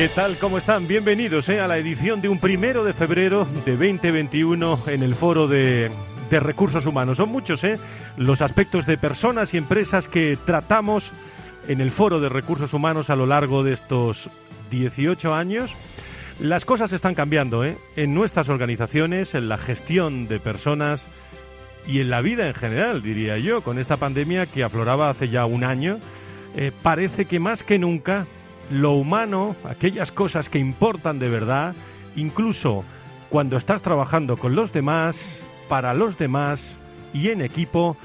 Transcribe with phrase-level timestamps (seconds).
[0.00, 0.38] ¿Qué tal?
[0.38, 0.88] ¿Cómo están?
[0.88, 5.46] Bienvenidos eh, a la edición de un primero de febrero de 2021 en el foro
[5.46, 5.90] de,
[6.30, 7.18] recursos humanos.
[7.18, 7.78] Son muchos eh,
[8.16, 11.12] los aspectos de personas y empresas que tratamos
[11.68, 14.30] en el foro de recursos humanos a lo largo de estos
[14.70, 15.70] 18 años.
[16.38, 17.76] Las cosas están cambiando ¿eh?
[17.94, 21.02] en nuestras organizaciones, en la gestión de personas
[21.86, 25.44] y en la vida en general, diría yo, con esta pandemia que afloraba hace ya
[25.44, 25.98] un año.
[26.56, 28.24] Eh, parece que más que nunca
[28.70, 31.74] lo humano, aquellas cosas que importan de verdad,
[32.16, 32.84] incluso
[33.28, 36.76] cuando estás trabajando con los demás, para los demás
[37.12, 37.96] y en equipo,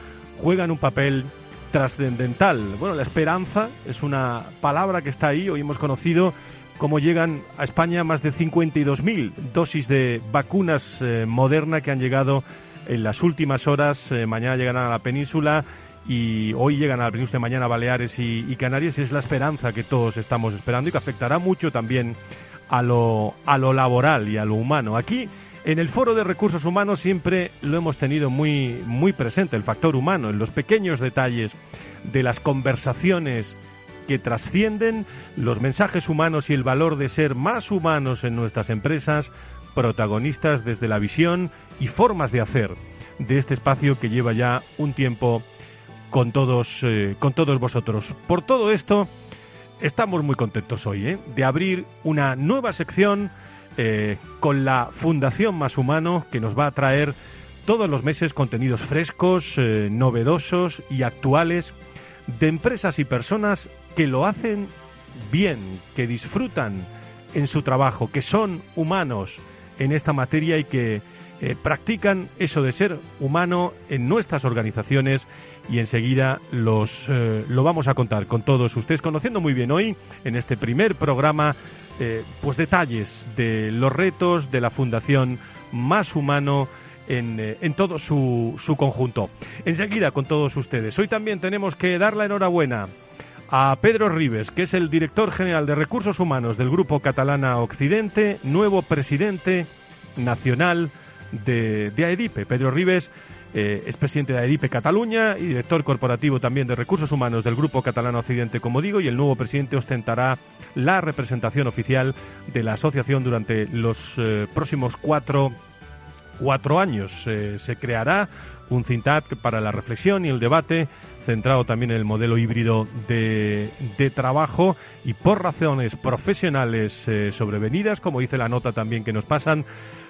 [0.42, 1.24] juegan un papel
[1.72, 2.60] trascendental.
[2.80, 5.50] Bueno, la esperanza es una palabra que está ahí.
[5.50, 6.34] Hoy hemos conocido
[6.78, 12.44] cómo llegan a España más de 52.000 dosis de vacunas eh, moderna que han llegado
[12.88, 14.12] en las últimas horas.
[14.12, 15.66] Eh, mañana llegarán a la península
[16.08, 20.18] y hoy llegan al de mañana Baleares y, Canarias y es la esperanza que todos
[20.18, 22.16] estamos esperando y que afectará mucho también
[22.70, 24.98] a lo, a lo laboral y a lo humano.
[24.98, 25.28] Aquí
[25.64, 29.96] en el Foro de Recursos Humanos siempre lo hemos tenido muy, muy presente, el factor
[29.96, 31.52] humano, en los pequeños detalles
[32.04, 33.56] de las conversaciones
[34.08, 39.32] que trascienden los mensajes humanos y el valor de ser más humanos en nuestras empresas,
[39.74, 41.50] protagonistas desde la visión
[41.80, 42.72] y formas de hacer
[43.18, 45.42] de este espacio que lleva ya un tiempo
[46.16, 48.06] con todos, eh, con todos vosotros.
[48.26, 49.06] Por todo esto,
[49.82, 51.18] estamos muy contentos hoy ¿eh?
[51.36, 53.32] de abrir una nueva sección
[53.76, 57.14] eh, con la Fundación Más Humano que nos va a traer
[57.66, 61.74] todos los meses contenidos frescos, novedosos y actuales
[62.40, 64.68] de empresas y personas que lo hacen
[65.34, 65.60] bien,
[65.98, 66.86] que disfrutan
[67.34, 69.36] en su trabajo, que son humanos
[69.80, 71.02] en esta materia y que
[71.62, 75.28] practican eso de ser humano en nuestras organizaciones
[75.70, 79.96] y enseguida los, eh, lo vamos a contar con todos ustedes, conociendo muy bien hoy
[80.24, 81.56] en este primer programa
[82.00, 85.40] eh, pues detalles de los retos de la Fundación
[85.72, 86.68] Más Humano
[87.08, 89.30] en, eh, en todo su, su conjunto.
[89.66, 90.98] Enseguida con todos ustedes.
[91.00, 92.88] Hoy también tenemos que dar la enhorabuena
[93.50, 98.40] a Pedro Ribes, que es el director general de Recursos Humanos del Grupo Catalana Occidente,
[98.44, 99.68] nuevo presidente
[100.18, 100.90] nacional
[101.32, 102.46] de, de AEDIPE.
[102.46, 103.12] Pedro Ribes
[103.58, 107.82] eh, es presidente de AEDIPE Cataluña y director corporativo también de Recursos Humanos del Grupo
[107.82, 110.38] Catalano Occidente, como digo, y el nuevo presidente ostentará
[110.76, 112.14] la representación oficial
[112.54, 115.54] de la asociación durante los eh, próximos cuatro,
[116.38, 117.14] cuatro años.
[117.28, 118.28] Eh, se creará
[118.70, 120.90] un CINTAC para la reflexión y el debate
[121.26, 128.20] centrado también en el modelo híbrido de, de trabajo y por razones profesionales sobrevenidas, como
[128.20, 129.66] dice la nota también que nos pasan,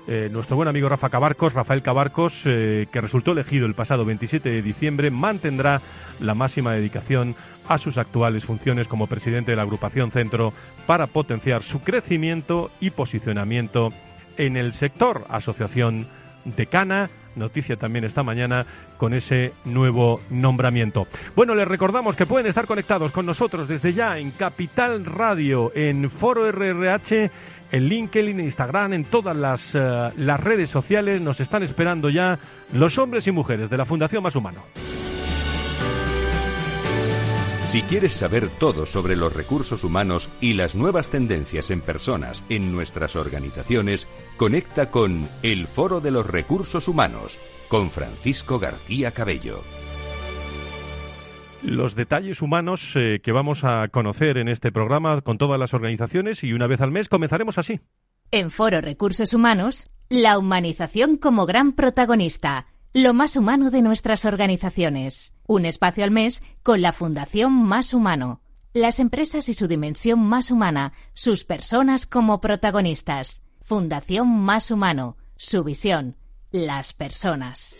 [0.07, 4.49] eh, nuestro buen amigo Rafa Cabarcos, Rafael Cabarcos, eh, que resultó elegido el pasado 27
[4.49, 5.81] de diciembre, mantendrá
[6.19, 7.35] la máxima dedicación
[7.67, 10.53] a sus actuales funciones como presidente de la agrupación Centro
[10.85, 13.89] para potenciar su crecimiento y posicionamiento
[14.37, 15.25] en el sector.
[15.29, 16.07] Asociación
[16.45, 18.65] Decana, noticia también esta mañana
[18.97, 21.07] con ese nuevo nombramiento.
[21.35, 26.09] Bueno, les recordamos que pueden estar conectados con nosotros desde ya en Capital Radio, en
[26.11, 27.31] Foro RRH
[27.71, 31.21] en LinkedIn, en Instagram, en todas las, eh, las redes sociales.
[31.21, 32.39] Nos están esperando ya
[32.73, 34.63] los hombres y mujeres de la Fundación Más Humano.
[37.65, 42.71] Si quieres saber todo sobre los recursos humanos y las nuevas tendencias en personas en
[42.71, 44.07] nuestras organizaciones,
[44.37, 47.37] conecta con El Foro de los Recursos Humanos
[47.67, 49.61] con Francisco García Cabello
[51.65, 56.43] los detalles humanos eh, que vamos a conocer en este programa con todas las organizaciones
[56.43, 57.79] y una vez al mes comenzaremos así.
[58.31, 65.33] En Foro Recursos Humanos, la humanización como gran protagonista, lo más humano de nuestras organizaciones.
[65.47, 68.41] Un espacio al mes con la Fundación Más Humano.
[68.73, 73.41] Las empresas y su dimensión más humana, sus personas como protagonistas.
[73.61, 75.17] Fundación Más Humano.
[75.37, 76.17] Su visión.
[76.51, 77.79] Las personas.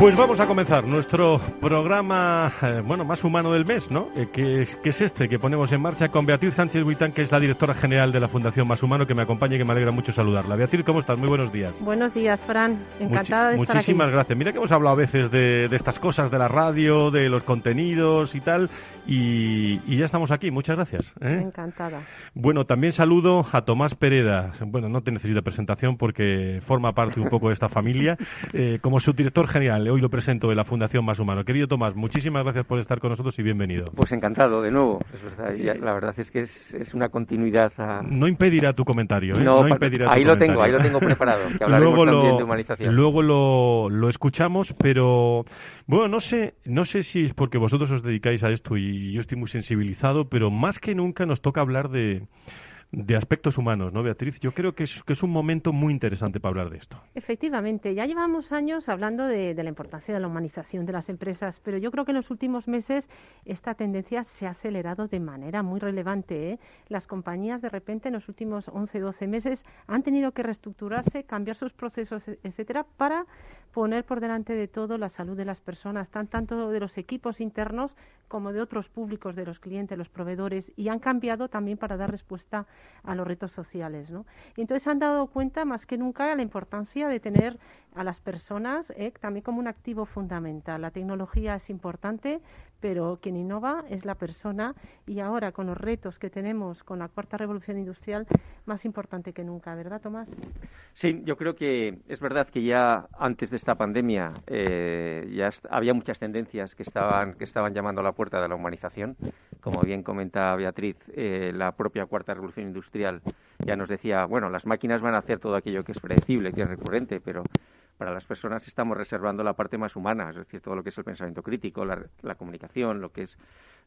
[0.00, 4.08] Pues vamos a comenzar nuestro programa, eh, bueno, más humano del mes, ¿no?
[4.16, 7.20] Eh, que, es, que, es, este que ponemos en marcha con Beatriz Sánchez Buitán, que
[7.20, 9.72] es la directora general de la Fundación Más Humano, que me acompaña y que me
[9.72, 10.56] alegra mucho saludarla.
[10.56, 11.18] Beatriz, ¿cómo estás?
[11.18, 11.74] Muy buenos días.
[11.80, 12.78] Buenos días, Fran.
[12.98, 14.38] Encantada de estar Muchísimas gracias.
[14.38, 17.42] Mira que hemos hablado a veces de, de, estas cosas de la radio, de los
[17.42, 18.70] contenidos y tal,
[19.10, 20.52] y, y ya estamos aquí.
[20.52, 21.12] Muchas gracias.
[21.20, 21.40] ¿eh?
[21.42, 22.02] Encantada.
[22.32, 24.52] Bueno, también saludo a Tomás Pereda.
[24.64, 28.16] Bueno, no te necesito presentación porque forma parte un poco de esta familia,
[28.52, 31.44] eh, como subdirector general hoy lo presento de la Fundación Más Humano.
[31.44, 33.86] Querido Tomás, muchísimas gracias por estar con nosotros y bienvenido.
[33.96, 35.00] Pues encantado, de nuevo.
[35.12, 38.02] Es verdad, ya, la verdad es que es, es una continuidad a...
[38.02, 39.42] No impedirá tu comentario, ¿eh?
[39.42, 40.46] No, no impedirá ahí tu lo comentario.
[40.46, 42.94] tengo, ahí lo tengo preparado, que hablaremos luego también lo, de humanización.
[42.94, 45.44] Luego lo, lo escuchamos, pero
[45.90, 49.20] bueno, no sé, no sé si es porque vosotros os dedicáis a esto y yo
[49.20, 52.22] estoy muy sensibilizado, pero más que nunca nos toca hablar de
[52.92, 54.40] de aspectos humanos, ¿no, Beatriz?
[54.40, 57.00] Yo creo que es, un momento muy interesante para hablar de esto.
[57.14, 61.60] Efectivamente, ya llevamos años hablando de, de, la importancia de la humanización de las empresas,
[61.62, 63.08] pero yo creo que en los últimos meses
[63.44, 66.52] esta tendencia se ha acelerado de manera muy relevante.
[66.52, 66.58] ¿eh?
[66.88, 71.56] Las compañías, de repente, en los últimos 11, 12 meses han tenido que reestructurarse, cambiar
[71.56, 73.26] sus procesos, etcétera, para
[73.72, 77.40] poner por delante de todo la salud de las personas, tan, tanto de los equipos
[77.40, 77.94] internos
[78.30, 82.12] como de otros públicos, de los clientes, los proveedores, y han cambiado también para dar
[82.12, 82.64] respuesta
[83.02, 84.08] a los retos sociales.
[84.08, 84.24] ¿no?
[84.56, 87.58] Entonces han dado cuenta más que nunca de la importancia de tener
[87.92, 89.12] a las personas ¿eh?
[89.20, 90.80] también como un activo fundamental.
[90.80, 92.40] La tecnología es importante,
[92.80, 94.74] pero quien innova es la persona
[95.06, 98.26] y ahora con los retos que tenemos con la cuarta revolución industrial,
[98.66, 100.28] más importante que nunca, ¿verdad, Tomás?
[100.94, 105.94] Sí, yo creo que es verdad que ya antes de esta pandemia eh, ya había
[105.94, 109.16] muchas tendencias que estaban, que estaban llamando a la puerta de la humanización.
[109.60, 113.20] Como bien comenta Beatriz, eh, la propia cuarta revolución industrial
[113.64, 116.62] ya nos decía, bueno, las máquinas van a hacer todo aquello que es predecible, que
[116.62, 117.42] es recurrente, pero
[118.00, 120.96] para las personas estamos reservando la parte más humana, es decir, todo lo que es
[120.96, 123.36] el pensamiento crítico, la, la comunicación, lo que es,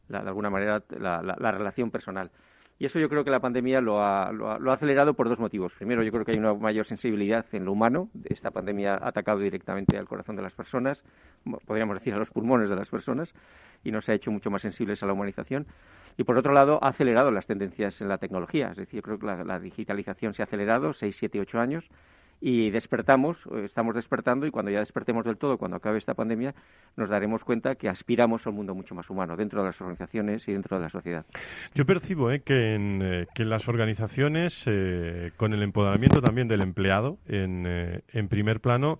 [0.06, 2.30] la, de alguna manera, la, la, relación personal.
[2.78, 5.28] Y eso yo creo que la pandemia lo ha, lo, ha, lo ha, acelerado por
[5.28, 5.74] dos motivos.
[5.74, 8.08] Primero, yo creo que hay una mayor sensibilidad en lo humano.
[8.26, 11.02] Esta pandemia ha atacado directamente al corazón de las personas,
[11.66, 13.34] podríamos decir a los pulmones de las personas,
[13.82, 15.66] y nos ha hecho mucho más sensibles a la humanización.
[16.16, 18.68] Y por otro lado, ha acelerado las tendencias en la tecnología.
[18.70, 21.90] Es decir, yo creo que la, la digitalización se ha acelerado seis, siete, ocho años
[22.46, 26.54] y despertamos, estamos despertando y cuando ya despertemos del todo, cuando acabe esta pandemia,
[26.94, 30.46] nos daremos cuenta que aspiramos a un mundo mucho más humano dentro de las organizaciones
[30.46, 31.24] y dentro de la sociedad.
[31.74, 36.60] Yo percibo eh, que, en, eh, que las organizaciones, eh, con el empoderamiento también del
[36.60, 38.98] empleado en, eh, en primer plano,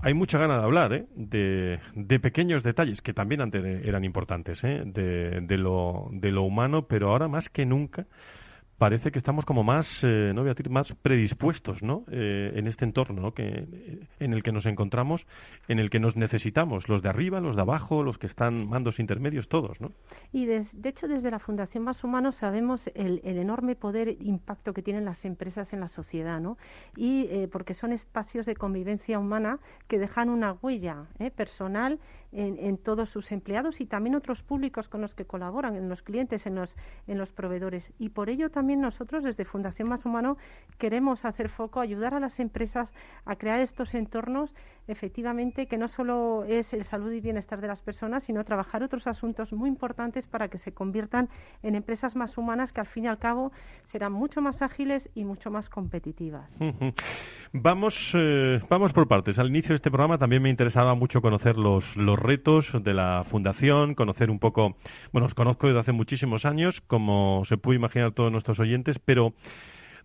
[0.00, 1.06] hay mucha gana de hablar ¿eh?
[1.14, 4.82] de, de, pequeños detalles que también antes eran importantes, ¿eh?
[4.84, 8.06] de, de, lo, de lo humano, pero ahora más que nunca
[8.78, 12.04] parece que estamos como más, eh, no voy a decir, más predispuestos, ¿no?
[12.10, 13.32] Eh, en este entorno, ¿no?
[13.32, 13.66] Que,
[14.18, 15.26] en el que nos encontramos,
[15.68, 18.98] en el que nos necesitamos, los de arriba, los de abajo, los que están mandos
[18.98, 19.92] intermedios, todos, ¿no?
[20.32, 24.82] Y de, hecho, desde la Fundación Más Humanos sabemos el, el, enorme poder impacto que
[24.82, 26.56] tienen las empresas en la sociedad, ¿no?
[26.96, 31.30] Y eh, porque son espacios de convivencia humana que dejan una huella ¿eh?
[31.30, 31.98] personal
[32.34, 36.46] en, todos sus empleados y también otros públicos con los que colaboran, en los clientes,
[36.46, 36.74] en los,
[37.06, 37.92] en los proveedores.
[37.98, 40.36] Y por ello también nosotros desde Fundación Más Humano
[40.78, 42.92] queremos hacer foco, ayudar a las empresas
[43.24, 44.54] a crear estos entornos
[44.86, 49.06] efectivamente que no solo es el salud y bienestar de las personas, sino trabajar otros
[49.06, 51.28] asuntos muy importantes para que se conviertan
[51.62, 53.52] en empresas más humanas que al fin y al cabo
[53.84, 56.54] serán mucho más ágiles y mucho más competitivas.
[57.52, 59.38] Vamos, eh, vamos por partes.
[59.38, 63.24] Al inicio de este programa también me interesaba mucho conocer los, los retos de la
[63.24, 64.76] Fundación, conocer un poco,
[65.12, 69.34] bueno, os conozco desde hace muchísimos años, como se puede imaginar todos nuestros oyentes, pero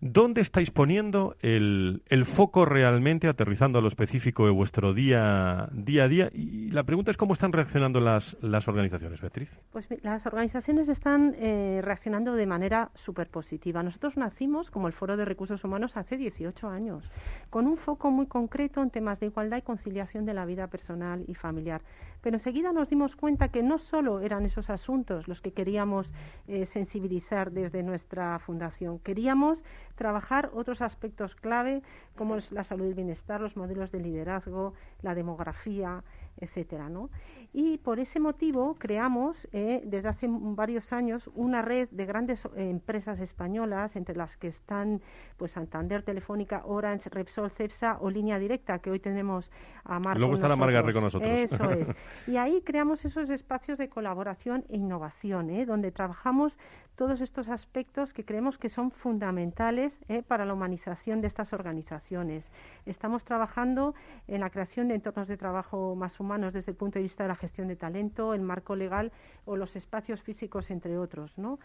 [0.02, 6.04] ¿Dónde estáis poniendo el, el, foco realmente, aterrizando a lo específico de vuestro día, día
[6.04, 6.30] a día?
[6.32, 9.50] Y la pregunta es cómo están reaccionando las, las organizaciones, Beatriz.
[9.72, 13.82] Pues las organizaciones están eh, reaccionando de manera súper positiva.
[13.82, 17.04] Nosotros nacimos como el Foro de Recursos Humanos hace 18 años,
[17.50, 21.24] con un foco muy concreto en temas de igualdad y conciliación de la vida personal
[21.28, 21.82] y familiar.
[22.22, 26.10] Pero enseguida nos dimos cuenta que no solo eran esos asuntos los que queríamos
[26.48, 31.82] eh, sensibilizar desde nuestra fundación, queríamos trabajar otros aspectos clave
[32.16, 36.02] como es la salud y el bienestar, los modelos de liderazgo, la demografía,
[36.38, 37.10] etcétera, ¿no?
[37.52, 42.70] Y por ese motivo creamos eh, desde hace varios años una red de grandes eh,
[42.70, 45.00] empresas españolas, entre las que están
[45.36, 49.50] pues Santander, Telefónica, Orange, Repsol, Cepsa o Línea Directa, que hoy tenemos
[49.84, 50.20] a Marco.
[50.20, 51.28] Luego está la Margarre con nosotros.
[51.30, 51.88] Eso es.
[52.28, 55.66] Y ahí creamos esos espacios de colaboración e innovación, ¿eh?
[55.66, 56.56] donde trabajamos
[57.00, 60.22] todos estos aspectos que creemos que son fundamentales ¿eh?
[60.22, 62.52] para la humanización de estas organizaciones.
[62.84, 63.94] Estamos trabajando
[64.28, 67.28] en la creación de entornos de trabajo más humanos desde el punto de vista de
[67.28, 69.12] la gestión de talento, el marco legal
[69.46, 71.38] o los espacios físicos, entre otros.
[71.38, 71.58] ¿no?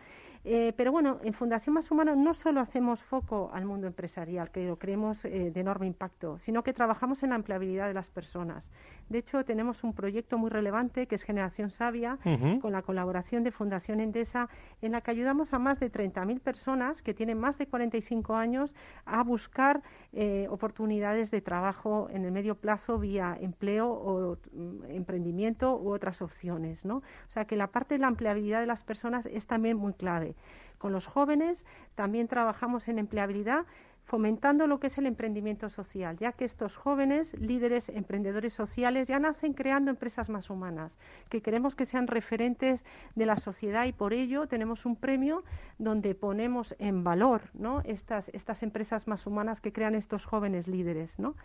[0.46, 4.65] Eh, pero bueno, en Fundación Más Humano no solo hacemos foco al mundo empresarial, que
[4.65, 8.70] lo creemos eh, de enorme impacto, sino que trabajamos en la empleabilidad de las personas.
[9.10, 12.18] De hecho, tenemos un proyecto muy relevante que es Generación Sabia,
[12.62, 14.50] con la colaboración de Fundación Endesa,
[14.82, 18.74] en la que ayudamos a más de 30.000 personas que tienen más de 45 años
[19.06, 25.78] a buscar eh, oportunidades de trabajo en el medio plazo vía empleo o mm, emprendimiento
[25.78, 26.84] u otras opciones.
[26.84, 26.98] ¿no?
[26.98, 30.36] O sea que la parte de la empleabilidad de las personas es también muy clave.
[30.78, 31.64] Con los jóvenes
[31.96, 33.66] también trabajamos en empleabilidad
[34.06, 39.20] fomentando lo que es el emprendimiento social, ya que estos jóvenes, líderes, emprendedores sociales, ya
[39.20, 40.98] nacen creando empresas más humanas,
[41.30, 42.86] que queremos que sean referentes
[43.16, 45.44] de la sociedad y por ello tenemos un premio
[45.80, 47.82] donde ponemos en valor ¿no?
[47.82, 51.18] estas, estas empresas más humanas que crean estos jóvenes líderes.
[51.18, 51.36] ¿no?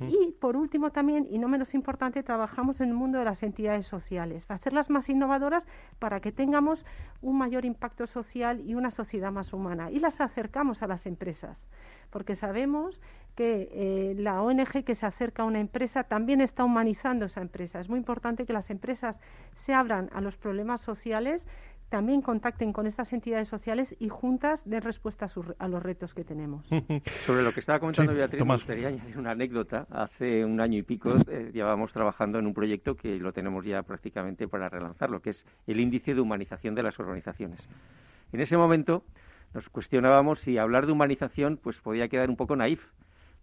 [0.00, 3.86] Y por último también, y no menos importante, trabajamos en el mundo de las entidades
[3.86, 5.64] sociales, para hacerlas más innovadoras
[6.00, 6.84] para que tengamos
[7.22, 9.90] un mayor impacto social y una sociedad más humana.
[9.90, 11.64] Y las acercamos a las empresas
[12.10, 13.00] porque sabemos
[13.38, 17.78] que eh, la ONG que se acerca a una empresa también está humanizando esa empresa.
[17.78, 19.20] Es muy importante que las empresas
[19.54, 21.46] se abran a los problemas sociales,
[21.88, 26.66] también contacten con estas entidades sociales y juntas den respuesta a, los retos que tenemos.
[27.26, 29.86] Sobre lo que estaba comentando Beatriz, me gustaría añadir una anécdota.
[29.90, 33.84] Hace un año y pico eh, llevábamos trabajando en un proyecto que lo tenemos ya
[33.84, 37.60] prácticamente para relanzarlo, que es el índice de humanización de las organizaciones.
[38.32, 39.04] En ese momento
[39.54, 42.82] nos cuestionábamos si hablar de humanización pues podía quedar un poco naif.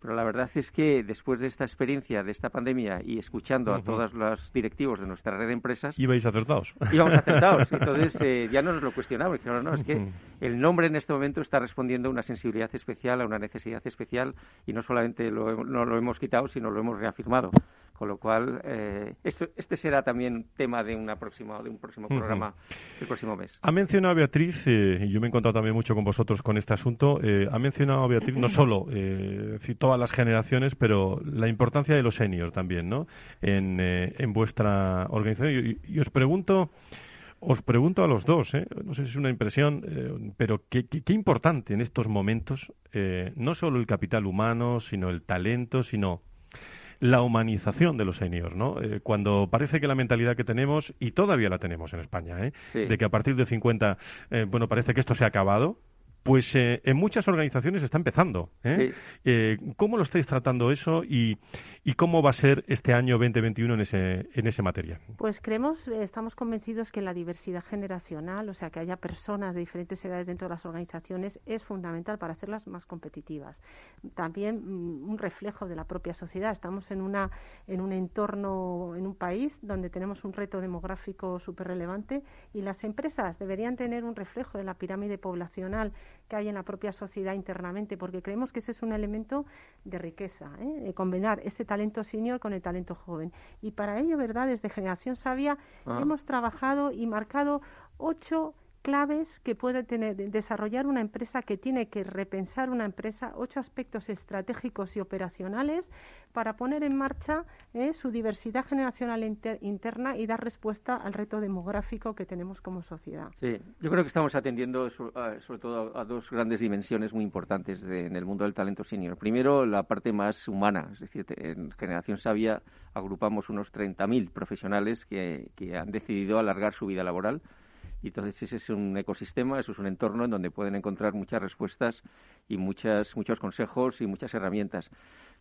[0.06, 3.82] Pero la verdad es que después de esta experiencia, de esta pandemia y escuchando a
[3.82, 5.98] todos los directivos de nuestra red de empresas...
[5.98, 6.76] Ibais acertados.
[6.92, 7.68] Íbamos acertados.
[7.72, 9.40] Entonces eh, ya no nos lo cuestionamos.
[9.40, 13.20] Dijeron, no, es que el nombre en este momento está respondiendo a una sensibilidad especial,
[13.20, 14.36] a una necesidad especial
[14.68, 17.50] y no solamente lo, no lo hemos quitado, sino lo hemos reafirmado.
[17.98, 22.54] Con lo cual, eh, este será también tema de, una próxima, de un próximo programa
[23.00, 23.58] el próximo mes.
[23.62, 26.74] Ha mencionado Beatriz, eh, y yo me he encontrado también mucho con vosotros con este
[26.74, 29.60] asunto, eh, ha mencionado Beatriz no solo eh,
[29.96, 33.08] todas las generaciones, pero la importancia de los seniors también, ¿no?
[33.42, 35.78] En, en vuestra organización.
[35.88, 36.70] Y, os pregunto...
[37.48, 41.74] Os pregunto a los dos, no sé si es una impresión, pero qué, qué, importante
[41.74, 42.72] en estos momentos,
[43.36, 46.22] no solo el capital humano, sino el talento, sino
[47.00, 48.82] la humanización de los seniors, ¿no?
[48.82, 52.54] Eh, cuando parece que la mentalidad que tenemos, y todavía la tenemos en España, ¿eh?
[52.74, 53.98] de que a partir de 50,
[54.32, 55.78] eh, bueno, parece que esto se ha acabado,
[56.26, 58.50] pues eh, en muchas organizaciones está empezando.
[58.64, 58.94] ¿eh?
[59.24, 61.38] Eh, ¿Cómo lo estáis tratando eso y,
[61.94, 65.00] cómo va a ser este año 2021 en ese, en ese materia?
[65.18, 70.04] Pues creemos, estamos convencidos que la diversidad generacional, o sea, que haya personas de diferentes
[70.04, 73.62] edades dentro de las organizaciones, es fundamental para hacerlas más competitivas.
[74.16, 76.52] También mm, un reflejo de la propia sociedad.
[76.52, 77.30] Estamos en, una,
[77.68, 82.24] en un entorno, en un país donde tenemos un reto demográfico súper relevante
[82.54, 85.94] y las empresas deberían tener un reflejo de la pirámide poblacional
[86.28, 89.46] que hay en la propia sociedad internamente, porque creemos que ese es un elemento
[89.84, 90.82] de riqueza, ¿eh?
[90.82, 93.32] de combinar este talento senior con el talento joven.
[93.62, 94.48] Y para ello, ¿verdad?
[94.48, 96.00] Desde Generación Sabia ah.
[96.02, 97.62] hemos trabajado y marcado
[97.98, 98.54] ocho
[98.86, 104.10] claves que puede tener desarrollar una empresa que tiene que repensar una empresa, ocho aspectos
[104.10, 105.90] estratégicos y operacionales
[106.34, 109.24] para poner en marcha eh, su diversidad generacional
[109.62, 113.32] interna y dar respuesta al reto demográfico que tenemos como sociedad.
[113.40, 118.16] Sí, yo creo que estamos atendiendo sobre todo a, dos grandes dimensiones muy importantes en
[118.16, 119.18] el mundo del talento senior.
[119.18, 122.62] Primero, la parte más humana, es decir, en Generación Sabia
[122.94, 127.42] agrupamos unos 30.000 profesionales que han decidido alargar su vida laboral
[128.06, 131.42] y entonces ese es un ecosistema, eso es un entorno en donde pueden encontrar muchas
[131.42, 132.04] respuestas
[132.48, 134.92] y muchas, muchos consejos y muchas herramientas.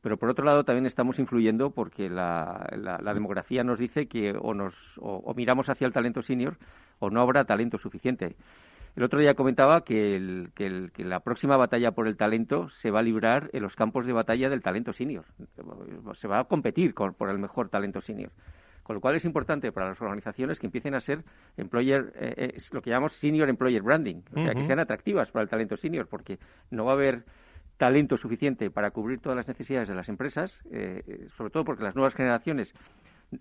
[0.01, 2.67] Pero por otro lado también estamos influyendo porque la,
[3.15, 6.57] demografía nos dice que o, nos, o, miramos hacia el talento senior
[7.01, 8.35] o no habrá talento suficiente.
[8.97, 13.01] El otro día comentaba que, que, que, la próxima batalla por el talento se va
[13.01, 15.27] a librar en los campos de batalla del talento senior.
[16.15, 18.31] Se va a competir por el mejor talento senior.
[18.85, 21.25] Con lo cual es importante para las organizaciones que empiecen a ser
[21.57, 25.49] employer, eh, lo que llamamos senior employer branding, o sea, que sean atractivas para el
[25.49, 26.39] talento senior, porque
[26.71, 27.25] no va a haber
[27.79, 31.97] talento suficiente para cubrir todas las necesidades de las empresas, eh, sobre todo porque las
[31.97, 32.75] nuevas generaciones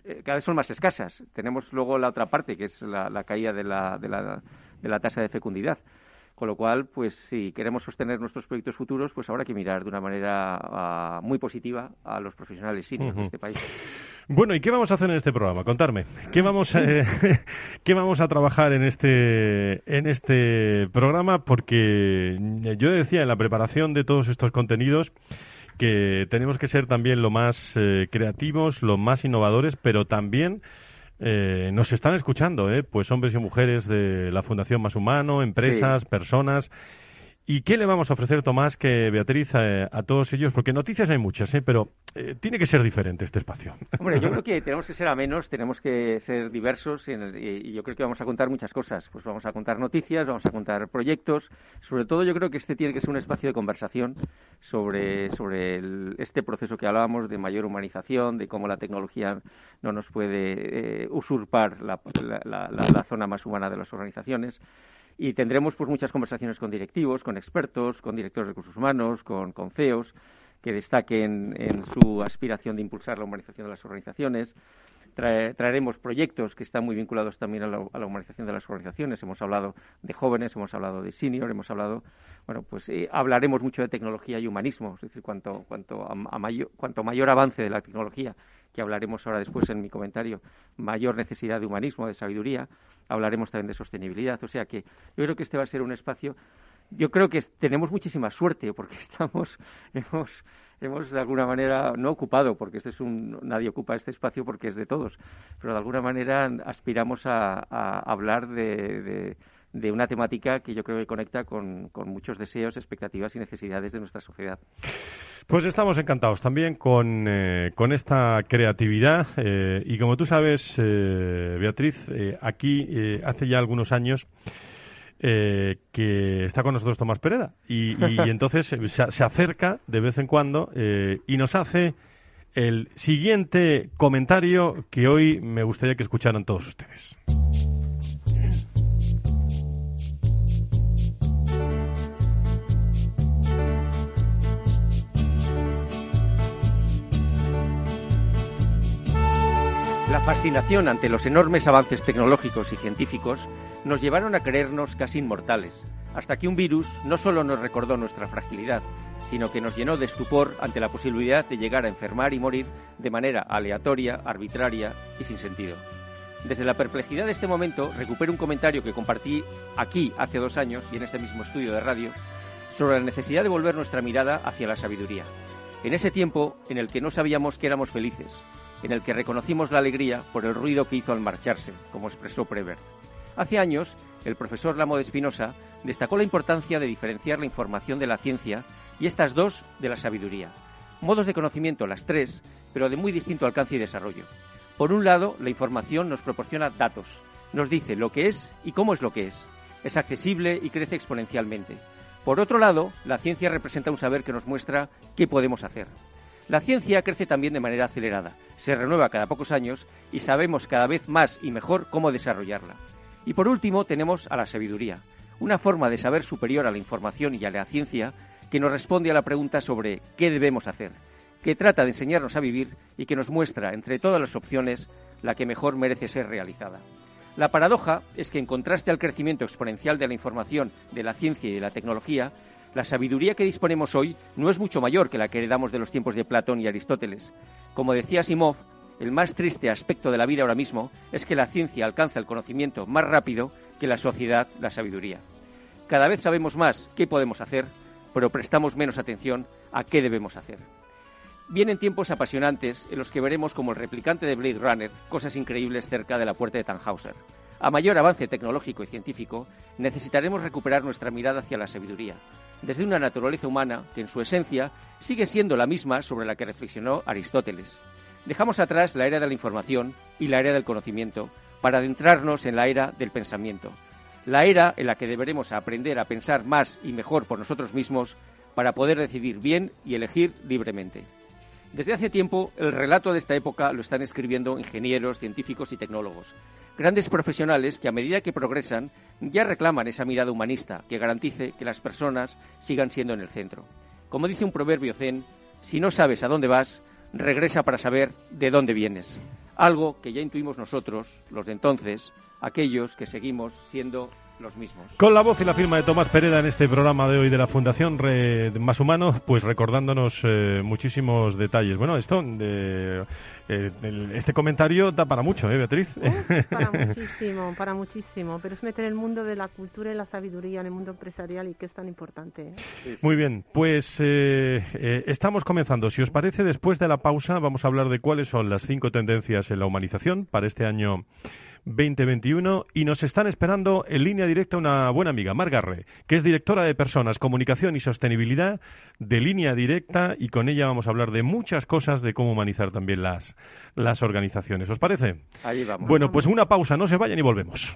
[0.06, 1.22] eh, cada vez son más escasas.
[1.34, 4.42] Tenemos luego la otra parte, que es la, caída de la, de, la,
[4.82, 5.78] de la tasa de fecundidad.
[6.36, 9.90] Con lo cual, pues si queremos sostener nuestros proyectos futuros, pues habrá que mirar de
[9.90, 13.58] una manera ah, muy positiva a los profesionales seniors de este país.
[14.28, 15.64] Bueno, ¿y qué vamos a hacer en este programa?
[15.64, 16.06] Contarme.
[16.32, 16.82] ¿Qué vamos a,
[17.84, 21.44] ¿qué vamos a trabajar en este, en este programa?
[21.44, 22.38] Porque
[22.78, 25.12] yo decía en la preparación de todos estos contenidos
[25.78, 30.62] que tenemos que ser también lo más eh, creativos, lo más innovadores, pero también
[31.20, 32.84] eh, nos están escuchando, ¿eh?
[32.84, 36.70] pues hombres y mujeres de la Fundación Más Humano, empresas, personas
[37.46, 40.54] ¿Y qué le vamos a ofrecer, Tomás, que Beatriz, eh, a, todos ellos?
[40.54, 41.62] Porque noticias hay muchas, ¿eh?
[41.62, 43.76] pero eh, tiene que ser diferente este espacio.
[44.00, 47.84] Hombre, yo creo que tenemos que ser a menos, tenemos que ser diversos y, yo
[47.84, 49.10] creo que vamos a contar muchas cosas.
[49.12, 51.52] Pues vamos a contar noticias, vamos a contar proyectos.
[51.82, 54.16] Sobre todo yo creo que este tiene que ser un espacio de conversación
[54.62, 55.82] sobre, sobre
[56.20, 59.42] este proceso que hablábamos de mayor humanización, de cómo la tecnología
[59.82, 62.00] no nos puede usurpar la,
[62.46, 64.62] la zona más humana de las organizaciones
[65.18, 69.54] y tendremos pues muchas conversaciones con directivos, con expertos, con directores de recursos humanos, con,
[69.72, 70.14] CEOs
[70.62, 74.56] que destaquen en su aspiración de impulsar la humanización de las organizaciones.
[75.14, 79.22] traeremos proyectos que están muy vinculados también a la, humanización de las organizaciones.
[79.22, 82.04] Hemos hablado de jóvenes, hemos hablado de senior, hemos hablado,
[82.48, 86.72] bueno, pues eh, hablaremos mucho de tecnología y humanismo, es decir, cuanto, cuanto, a mayor,
[86.78, 88.34] cuanto mayor avance de la tecnología,
[88.74, 90.42] que hablaremos ahora después en mi comentario,
[90.78, 92.68] mayor necesidad de humanismo, de sabiduría,
[93.08, 94.44] hablaremos también de sostenibilidad.
[94.44, 94.84] O sea que
[95.18, 96.36] yo creo que este va a ser un espacio.
[96.92, 99.58] Yo creo que tenemos muchísima suerte porque estamos,
[99.94, 100.44] hemos,
[100.82, 104.68] hemos de alguna manera no ocupado, porque este es un, nadie ocupa este espacio porque
[104.68, 105.18] es de todos,
[105.60, 107.60] pero de alguna manera aspiramos a,
[108.02, 109.38] hablar de,
[109.74, 114.00] una temática que yo creo que conecta con, con muchos deseos, expectativas y necesidades de
[114.00, 114.60] nuestra sociedad.
[115.48, 121.58] Pues estamos encantados también con, eh, con esta creatividad eh, y como tú sabes, eh,
[121.60, 122.10] Beatriz,
[122.42, 124.28] aquí hace ya algunos años
[125.20, 127.96] que está con nosotros Tomás Pereda y,
[128.30, 131.94] entonces se, se, acerca de vez en cuando y nos hace
[132.56, 137.18] el siguiente comentario que hoy me gustaría que escucharan todos ustedes.
[150.14, 153.48] La fascinación ante los enormes avances tecnológicos y científicos
[153.84, 155.82] nos llevaron a creernos casi inmortales,
[156.14, 158.84] hasta que un virus no solo nos recordó nuestra fragilidad,
[159.32, 162.68] sino que nos llenó de estupor ante la posibilidad de llegar a enfermar y morir
[163.00, 165.78] de manera aleatoria, arbitraria y sin sentido.
[166.44, 169.44] Desde la perplejidad de este momento recupero un comentario que compartí
[169.78, 172.12] aquí hace dos años y en este mismo estudio de radio
[172.78, 175.24] sobre la necesidad de volver nuestra mirada hacia la sabiduría.
[175.84, 178.44] En ese tiempo en el que no sabíamos que éramos felices,
[178.84, 182.46] en el que reconocimos la alegría por el ruido que hizo al marcharse, como expresó
[182.46, 182.82] Prevert.
[183.36, 188.08] Hace años, el profesor Lamo de Espinosa destacó la importancia de diferenciar la información de
[188.08, 188.64] la ciencia
[189.00, 190.52] y estas dos de la sabiduría.
[191.02, 192.42] Modos de conocimiento las tres,
[192.74, 194.26] pero de muy distinto alcance y desarrollo.
[194.78, 197.20] Por un lado, la información nos proporciona datos,
[197.52, 199.46] nos dice lo que es y cómo es lo que es.
[199.84, 201.78] Es accesible y crece exponencialmente.
[202.24, 205.88] Por otro lado, la ciencia representa un saber que nos muestra qué podemos hacer.
[206.48, 210.88] La ciencia crece también de manera acelerada, se renueva cada pocos años y sabemos cada
[210.88, 212.76] vez más y mejor cómo desarrollarla.
[213.26, 215.00] Y por último tenemos a la sabiduría,
[215.42, 218.14] una forma de saber superior a la información y a la ciencia
[218.50, 220.94] que nos responde a la pregunta sobre qué debemos hacer,
[221.44, 224.90] que trata de enseñarnos a vivir y que nos muestra entre todas las opciones
[225.24, 226.80] la que mejor merece ser realizada.
[227.36, 231.50] La paradoja es que en contraste al crecimiento exponencial de la información, de la ciencia
[231.50, 232.32] y de la tecnología,
[232.76, 235.92] la sabiduría que disponemos hoy no es mucho mayor que la que heredamos de los
[235.92, 237.32] tiempos de Platón y Aristóteles.
[237.74, 238.56] Como decía Simov,
[239.00, 242.26] el más triste aspecto de la vida ahora mismo es que la ciencia alcanza el
[242.26, 245.20] conocimiento más rápido que la sociedad la sabiduría.
[245.88, 247.66] Cada vez sabemos más qué podemos hacer,
[248.14, 250.58] pero prestamos menos atención a qué debemos hacer.
[251.50, 255.90] Vienen tiempos apasionantes en los que veremos como el replicante de Blade Runner cosas increíbles
[255.90, 257.16] cerca de la puerta de Tannhauser.
[257.60, 262.16] A mayor avance tecnológico y científico, necesitaremos recuperar nuestra mirada hacia la sabiduría,
[262.66, 266.46] desde una naturaleza humana que en su esencia sigue siendo la misma sobre la que
[266.46, 267.78] reflexionó Aristóteles.
[268.26, 271.30] Dejamos atrás la era de la información y la era del conocimiento
[271.62, 273.72] para adentrarnos en la era del pensamiento,
[274.26, 278.16] la era en la que deberemos aprender a pensar más y mejor por nosotros mismos
[278.56, 281.04] para poder decidir bien y elegir libremente.
[281.74, 286.36] Desde hace tiempo, el relato de esta época lo están escribiendo ingenieros, científicos y tecnólogos.
[286.78, 291.66] Grandes profesionales que a medida que progresan ya reclaman esa mirada humanista que garantice que
[291.66, 293.66] las personas sigan siendo en el centro.
[294.10, 295.26] Como dice un proverbio zen,
[295.62, 299.18] si no sabes a dónde vas, regresa para saber de dónde vienes.
[299.56, 304.86] Algo que ya intuimos nosotros, los de entonces, aquellos que seguimos siendo los mismos.
[304.98, 307.38] Con la voz y la firma de Tomás Pereda en este programa de hoy de
[307.38, 307.98] la Fundación
[308.60, 311.78] Más Humano, pues recordándonos eh, muchísimos detalles.
[311.78, 313.04] Bueno, esto, de,
[313.50, 313.72] eh,
[314.14, 315.90] este comentario da para mucho, ¿eh, Beatriz?
[316.50, 318.40] para muchísimo, para muchísimo.
[318.42, 321.48] Pero es meter el mundo de la cultura y la sabiduría en el mundo empresarial
[321.50, 322.54] y que es tan importante.
[322.86, 322.98] ¿eh?
[323.02, 325.90] Muy bien, pues estamos comenzando.
[325.90, 328.92] Si os parece, después de la pausa vamos a hablar de cuáles son las cinco
[328.92, 331.06] tendencias en la humanización para este año
[331.66, 336.64] 2021 y nos están esperando en línea directa una buena amiga, Margarre, que es directora
[336.64, 338.60] de Personas, Comunicación y Sostenibilidad
[339.00, 342.72] de línea directa y con ella vamos a hablar de muchas cosas de cómo humanizar
[342.72, 343.36] también las,
[343.76, 344.70] las organizaciones.
[344.70, 345.16] ¿Os parece?
[345.44, 345.88] Ahí vamos.
[345.88, 347.76] Bueno, pues una pausa, no se vayan y volvemos.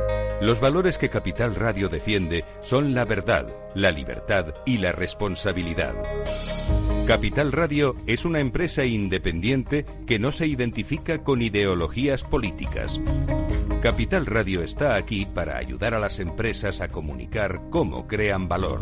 [0.41, 5.93] Los valores que Capital Radio defiende son la verdad, la libertad y la responsabilidad.
[7.05, 12.99] Capital Radio es una empresa independiente que no se identifica con ideologías políticas.
[13.83, 18.81] Capital Radio está aquí para ayudar a las empresas a comunicar cómo crean valor.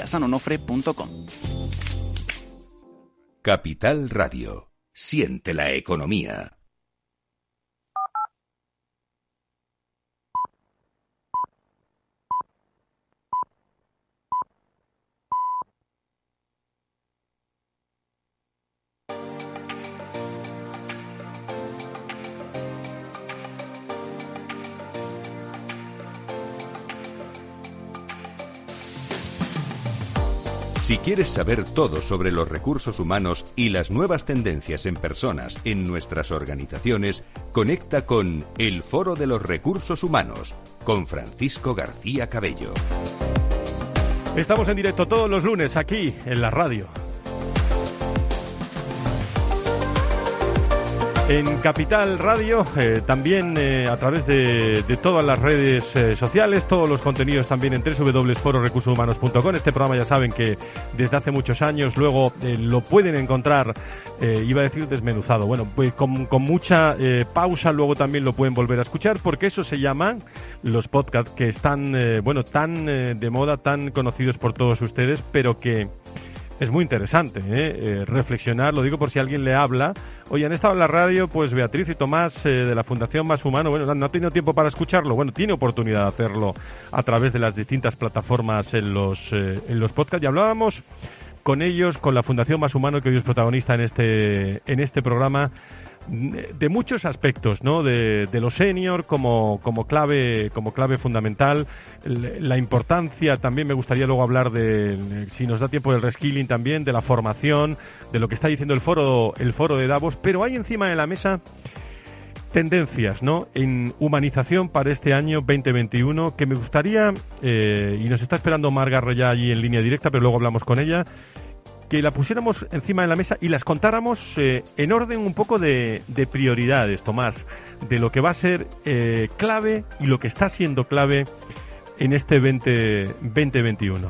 [0.01, 1.09] www.pasteleriasanonofre.com.
[3.41, 4.71] Capital Radio.
[4.93, 6.60] Siente la economía.
[30.81, 35.85] Si quieres saber todo sobre los recursos humanos y las nuevas tendencias en personas en
[35.85, 42.73] nuestras organizaciones, conecta con El Foro de los Recursos Humanos con Francisco García Cabello.
[44.35, 46.89] Estamos en directo todos los lunes aquí en la radio.
[51.31, 56.89] En Capital Radio, eh, también eh, a través de, todas las redes eh, sociales, todos
[56.89, 59.55] los contenidos también en www.fororecursoshumanos.com.
[59.55, 60.57] Este programa ya saben que
[60.97, 63.73] desde hace muchos años luego lo pueden encontrar,
[64.21, 66.97] iba a decir desmenuzado, bueno, pues con, con mucha
[67.33, 70.17] pausa luego también lo pueden volver a escuchar porque eso se llama
[70.63, 75.87] los podcasts que están, bueno, tan de moda, tan conocidos por todos ustedes, pero que
[76.61, 77.43] es muy interesante ¿eh?
[77.75, 78.05] ¿eh?
[78.05, 79.93] reflexionar, lo digo por si alguien le habla.
[80.29, 83.43] Oye, han estado en la radio, pues Beatriz y Tomás eh, de la Fundación Más
[83.43, 86.53] Humano, bueno, no ha tenido tiempo para escucharlo, bueno, tiene oportunidad de hacerlo
[86.91, 90.83] a través de las distintas plataformas en los, eh, en los podcasts y hablábamos
[91.41, 95.01] con ellos, con la Fundación Más Humano, que hoy es protagonista en este, en este
[95.01, 95.49] programa,
[96.11, 97.83] de muchos aspectos, ¿no?
[97.83, 101.67] De, de lo senior como, como, clave, como clave fundamental,
[102.03, 106.83] la importancia, también me gustaría luego hablar de, si nos da tiempo, del reskilling también,
[106.83, 107.77] de la formación,
[108.11, 110.95] de lo que está diciendo el foro, el foro de Davos, pero hay encima de
[110.97, 111.39] la mesa
[112.51, 113.47] tendencias, ¿no?
[113.53, 118.99] En humanización para este año 2021 que me gustaría, eh, y nos está esperando Marga
[119.29, 121.03] allí en línea directa, pero luego hablamos con ella,
[121.91, 125.59] que la pusiéramos encima de la mesa y las contáramos eh, en orden un poco
[125.59, 126.01] de,
[126.31, 127.45] prioridades, Tomás,
[127.89, 131.25] de lo que va a ser eh, clave y lo que está siendo clave
[131.99, 134.09] en este 20, 2021.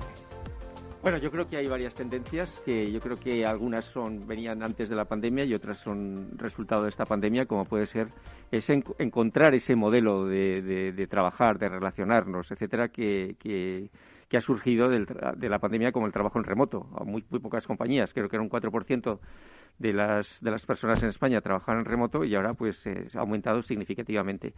[1.02, 4.88] Bueno, yo creo que hay varias tendencias que yo creo que algunas son venían antes
[4.88, 8.10] de la pandemia y otras son resultado de esta pandemia, como puede ser
[8.52, 13.90] es encontrar ese modelo de, trabajar, de relacionarnos, etcétera, que
[14.32, 16.88] que ha surgido de la pandemia como el trabajo en remoto.
[17.06, 19.20] Muy, muy pocas compañías, creo que era un 4%
[19.78, 23.20] de las, de las personas en España trabajaban en remoto y ahora pues eh, ha
[23.20, 24.54] aumentado significativamente.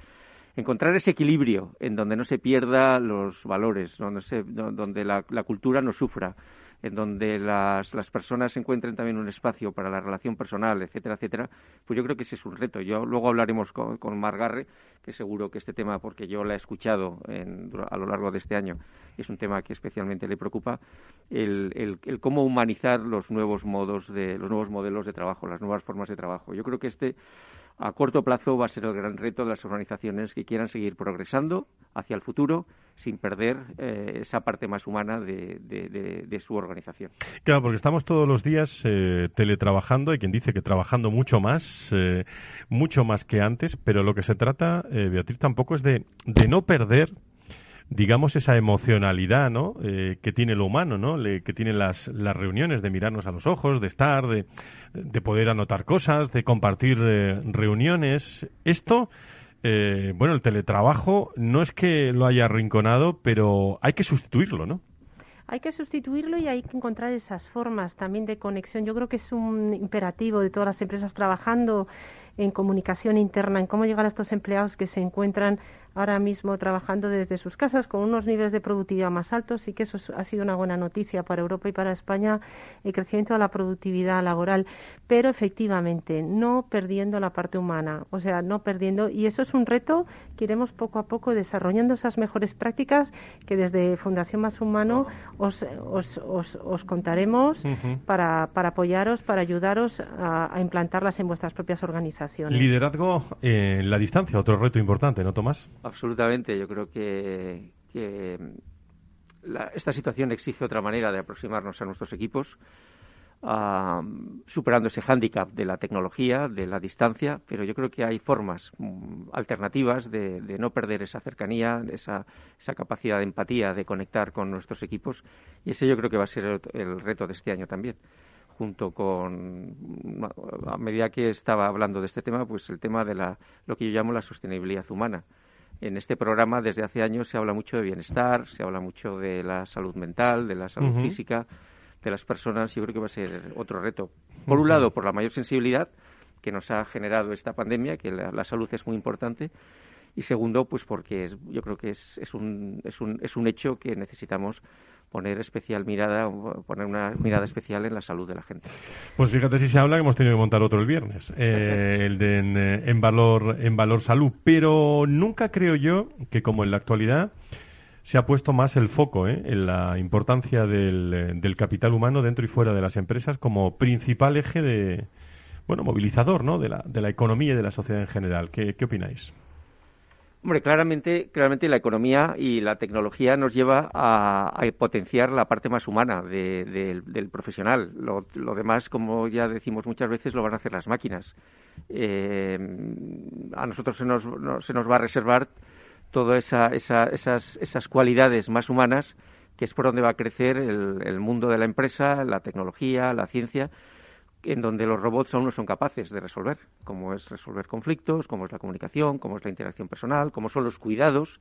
[0.56, 5.92] Encontrar ese equilibrio en donde no se pierda los valores, donde, donde la, cultura no
[5.92, 6.36] sufra,
[6.84, 11.50] en donde las, las personas encuentren también un espacio para la relación personal, etcétera, etcétera,
[11.86, 12.82] pues yo creo que ese es un reto.
[12.82, 14.68] Yo luego hablaremos con, con Margarre,
[15.04, 17.18] que seguro que este tema, porque yo la he escuchado
[17.90, 18.78] a lo largo de este año,
[19.18, 20.80] es un tema que especialmente le preocupa,
[21.32, 25.62] el, el, el, cómo humanizar los nuevos modos de, los nuevos modelos de trabajo, las
[25.62, 26.54] nuevas formas de trabajo.
[26.54, 27.16] Yo creo que este
[27.78, 30.96] a corto plazo va a ser el gran reto de las organizaciones que quieran seguir
[30.96, 37.12] progresando hacia el futuro sin perder eh, esa parte más humana de, su organización.
[37.44, 41.90] Claro, porque estamos todos los días eh, teletrabajando, hay quien dice que trabajando mucho más,
[41.92, 42.26] eh,
[42.70, 46.64] mucho más que antes, pero lo que se trata, Beatriz, tampoco es de, de no
[46.64, 47.12] perder
[47.96, 49.76] digamos, esa emocionalidad, ¿no?
[49.84, 51.16] Eh, que tiene lo humano, ¿no?
[51.44, 54.46] que tienen las, las reuniones, de mirarnos a los ojos, de estar, de,
[54.94, 58.50] de poder anotar cosas, de compartir eh, reuniones.
[58.66, 59.10] Esto,
[59.62, 64.82] eh, bueno, el teletrabajo no es que lo haya arrinconado, pero hay que sustituirlo, ¿no?
[65.46, 68.86] hay que sustituirlo y hay que encontrar esas formas también de conexión.
[68.86, 71.88] Yo creo que es un imperativo de todas las empresas trabajando
[72.38, 75.60] en comunicación interna, en cómo llegar a estos empleados que se encuentran
[75.96, 79.84] ahora mismo trabajando desde sus casas con unos niveles de productividad más altos y que
[79.84, 82.40] eso ha sido una buena noticia para Europa y para España
[82.84, 84.66] el crecimiento de la productividad laboral,
[85.08, 89.66] pero efectivamente no perdiendo la parte humana, o sea, no perdiendo y eso es un
[89.66, 90.06] reto
[90.38, 93.12] que iremos poco a poco desarrollando esas mejores prácticas
[93.46, 95.06] que desde Fundación Más Humano
[95.38, 97.64] os, os, os, contaremos
[98.06, 102.60] para, para apoyaros, para ayudaros a, implantarlas en vuestras propias organizaciones.
[102.60, 105.70] Liderazgo en la distancia, otro reto importante, ¿no, Tomás?
[105.84, 106.58] Absolutamente.
[106.58, 107.72] Yo creo que,
[109.76, 112.58] esta situación exige otra manera de aproximarnos a nuestros equipos,
[114.48, 118.72] superando ese hándicap de la tecnología, de la distancia, pero yo creo que hay formas
[118.78, 122.26] mm, alternativas de, no perder esa cercanía, esa,
[122.58, 125.26] esa capacidad de empatía, de conectar con nuestros equipos,
[125.66, 127.98] y ese yo creo que va a ser el, el reto de este año también
[128.58, 129.76] junto con
[130.68, 133.86] a medida que estaba hablando de este tema, pues el tema de la, lo que
[133.86, 135.24] yo llamo la sostenibilidad humana
[135.84, 139.44] en este programa desde hace años se habla mucho de bienestar, se habla mucho de
[139.44, 141.46] la salud mental, de la salud física
[142.02, 142.74] de las personas.
[142.74, 144.10] Yo creo que va a ser otro reto.
[144.46, 145.90] Por un lado, por la mayor sensibilidad
[146.42, 149.52] que nos ha generado esta pandemia, que la, salud es muy importante.
[150.16, 153.76] Y segundo, pues porque yo creo que es, es, un, es, un, es un hecho
[153.78, 154.62] que necesitamos
[155.14, 156.28] poner especial mirada,
[156.66, 158.68] poner una mirada especial en la salud de la gente.
[159.16, 162.18] Pues fíjate si se habla que hemos tenido que montar otro el viernes, eh, el
[162.18, 167.32] de en, valor en valor salud, pero nunca creo yo que como en la actualidad
[168.02, 169.40] se ha puesto más el foco ¿eh?
[169.46, 174.36] en la importancia del, del, capital humano dentro y fuera de las empresas como principal
[174.36, 175.06] eje de,
[175.68, 176.58] bueno, movilizador ¿no?
[176.58, 178.50] de, la, de la economía y de la sociedad en general.
[178.50, 179.32] ¿Qué, qué opináis?
[180.44, 185.88] Hombre, claramente, claramente la economía y la tecnología nos lleva a, potenciar la parte más
[185.88, 187.94] humana del profesional.
[187.96, 191.34] Lo, demás, como ya decimos muchas veces, lo van a hacer las máquinas.
[191.88, 192.58] Eh,
[193.56, 194.28] a nosotros se nos,
[194.66, 195.48] se nos va a reservar
[196.12, 199.16] todas esa, esas, esas cualidades más humanas,
[199.56, 203.28] que es por donde va a crecer el mundo de la empresa, la tecnología, la
[203.28, 203.70] ciencia
[204.44, 208.46] en donde los robots aún no son capaces de resolver, como es resolver conflictos, como
[208.46, 211.40] es la comunicación, como es la interacción personal, como son los cuidados,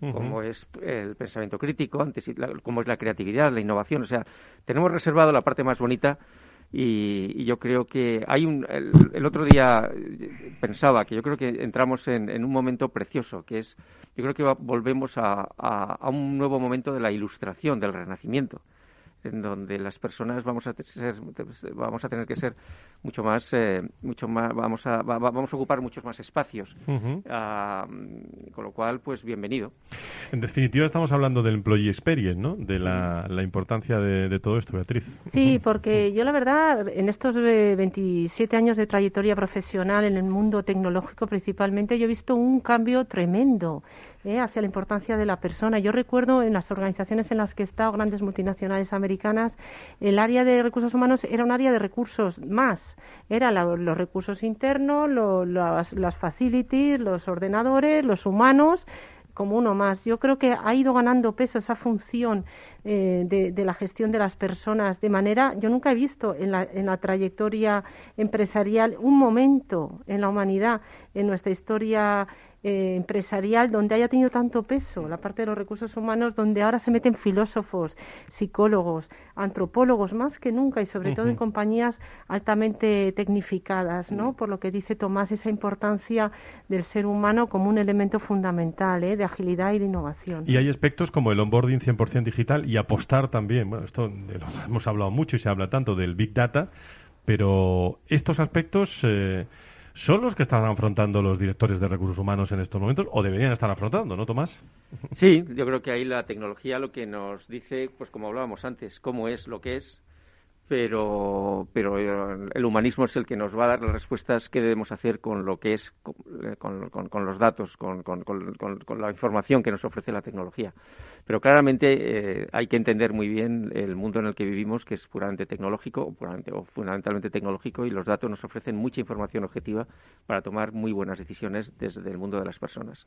[0.00, 2.28] como es el pensamiento crítico, antes,
[2.64, 4.02] como es la creatividad, la innovación.
[4.02, 4.26] O sea,
[4.64, 6.18] tenemos reservado la parte más bonita
[6.72, 8.66] y, yo creo que hay un.
[8.68, 9.88] El, otro día
[10.60, 13.76] pensaba que yo creo que entramos en, un momento precioso, que es.
[14.16, 18.60] Yo creo que volvemos a, a un nuevo momento de la ilustración, del renacimiento
[19.24, 21.14] en donde las personas vamos a ser,
[21.74, 22.54] vamos a tener que ser
[23.02, 26.74] mucho más eh, mucho más vamos a vamos a ocupar muchos más espacios.
[27.28, 27.86] Ah,
[28.54, 29.72] con lo cual pues bienvenido.
[30.30, 34.74] En definitiva estamos hablando del employee experience no de la, la importancia de, todo esto
[34.74, 35.04] Beatriz.
[35.32, 40.62] Sí porque yo la verdad en estos 27 años de trayectoria profesional en el mundo
[40.62, 43.82] tecnológico principalmente yo he visto un cambio tremendo
[44.24, 44.40] ¿eh?
[44.40, 45.78] hacia la importancia de la persona.
[45.78, 49.56] Yo recuerdo en las organizaciones en las que he estado, grandes multinacionales americanas,
[50.00, 52.96] el área de recursos humanos era un área de recursos más.
[53.28, 58.86] Era los recursos internos, las facilities, los ordenadores, los humanos,
[59.34, 60.04] como uno más.
[60.04, 62.44] Yo creo que ha ido ganando peso esa función
[62.84, 66.64] eh, de, la gestión de las personas de manera, yo nunca he visto en la,
[66.64, 67.84] en la trayectoria
[68.16, 70.80] empresarial un momento en la humanidad,
[71.14, 72.26] en nuestra historia
[72.64, 76.78] eh, empresarial donde haya tenido tanto peso, la parte de los recursos humanos, donde ahora
[76.78, 77.96] se meten filósofos,
[78.28, 84.34] psicólogos, antropólogos más que nunca y sobre todo en compañías altamente tecnificadas, ¿no?
[84.34, 86.30] Por lo que dice Tomás, esa importancia
[86.68, 89.16] del ser humano como un elemento fundamental ¿eh?
[89.16, 90.44] de agilidad y de innovación.
[90.46, 94.08] Y hay aspectos como el onboarding 100% digital y apostar también, bueno, esto
[94.66, 96.70] hemos hablado mucho y se habla tanto del Big Data,
[97.24, 99.00] pero estos aspectos...
[99.02, 99.46] Eh,
[99.94, 103.52] ¿Son los que están afrontando los directores de recursos humanos en estos momentos o deberían
[103.52, 104.56] estar afrontando, no, Tomás?
[105.16, 109.00] Sí, yo creo que ahí la tecnología lo que nos dice, pues como hablábamos antes,
[109.00, 110.02] cómo es lo que es
[110.68, 114.90] pero, pero el humanismo es el que nos va a dar las respuestas que debemos
[114.92, 115.92] hacer con lo que es,
[116.58, 118.02] con, con, los datos, con,
[118.98, 120.72] la información que nos ofrece la tecnología.
[121.24, 124.94] Pero claramente eh, hay que entender muy bien el mundo en el que vivimos, que
[124.94, 129.44] es puramente tecnológico o, puramente, o fundamentalmente tecnológico, y los datos nos ofrecen mucha información
[129.44, 129.86] objetiva
[130.26, 133.06] para tomar muy buenas decisiones desde el mundo de las personas.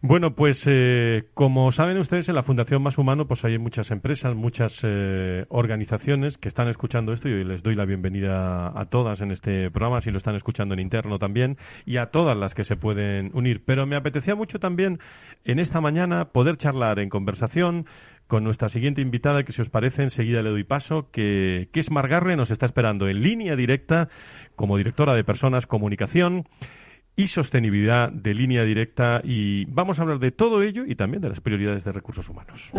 [0.00, 4.34] Bueno, pues eh, como saben ustedes, en la Fundación Más Humano pues hay muchas empresas,
[4.34, 9.30] muchas eh, organizaciones que están escuchando esto y les doy la bienvenida a todas en
[9.30, 11.56] este programa, si lo están escuchando en interno también,
[11.86, 13.62] y a todas las que se pueden unir.
[13.64, 14.98] Pero me apetecía mucho también
[15.44, 17.86] en esta mañana poder charlar en conversación
[18.26, 22.34] con nuestra siguiente invitada, que si os parece, enseguida le doy paso, que, es Margarre,
[22.34, 24.08] nos está esperando en línea directa
[24.56, 26.48] como directora de Personas Comunicación
[27.14, 31.28] y sostenibilidad de línea directa y vamos a hablar de todo ello y también de
[31.28, 32.70] las prioridades de recursos humanos.